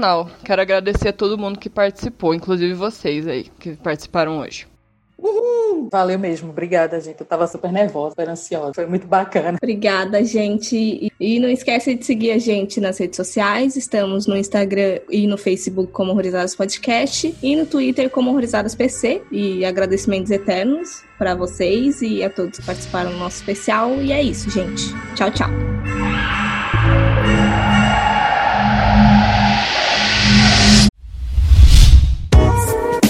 sensacional. 0.00 0.30
Quero 0.42 0.62
agradecer 0.62 1.08
a 1.08 1.12
todo 1.12 1.38
mundo 1.38 1.58
que 1.58 1.68
participou, 1.68 2.34
inclusive 2.34 2.72
vocês 2.72 3.28
aí 3.28 3.44
que 3.58 3.76
participaram 3.76 4.38
hoje. 4.38 4.66
Uhul! 5.18 5.88
Valeu 5.92 6.18
mesmo, 6.18 6.48
obrigada, 6.48 6.98
gente. 6.98 7.20
Eu 7.20 7.26
tava 7.26 7.46
super 7.46 7.70
nervosa, 7.70 8.10
super 8.10 8.28
ansiosa. 8.28 8.72
Foi 8.74 8.86
muito 8.86 9.06
bacana. 9.06 9.58
Obrigada, 9.62 10.24
gente. 10.24 11.12
E 11.20 11.38
não 11.38 11.48
esquece 11.48 11.94
de 11.94 12.04
seguir 12.06 12.30
a 12.30 12.38
gente 12.38 12.80
nas 12.80 12.96
redes 12.98 13.16
sociais. 13.16 13.76
Estamos 13.76 14.26
no 14.26 14.34
Instagram 14.34 15.00
e 15.10 15.26
no 15.26 15.36
Facebook 15.36 15.92
como 15.92 16.12
Horrorizadas 16.12 16.54
Podcast 16.54 17.34
e 17.42 17.54
no 17.54 17.66
Twitter 17.66 18.08
como 18.08 18.30
Horrorizadas 18.30 18.74
PC. 18.74 19.22
E 19.30 19.62
agradecimentos 19.62 20.30
eternos 20.30 21.02
para 21.18 21.34
vocês 21.34 22.00
e 22.00 22.24
a 22.24 22.30
todos 22.30 22.58
que 22.58 22.64
participaram 22.64 23.10
do 23.10 23.18
nosso 23.18 23.36
especial. 23.36 23.94
E 24.00 24.12
é 24.12 24.22
isso, 24.22 24.48
gente. 24.48 24.94
Tchau, 25.14 25.30
tchau. 25.30 25.50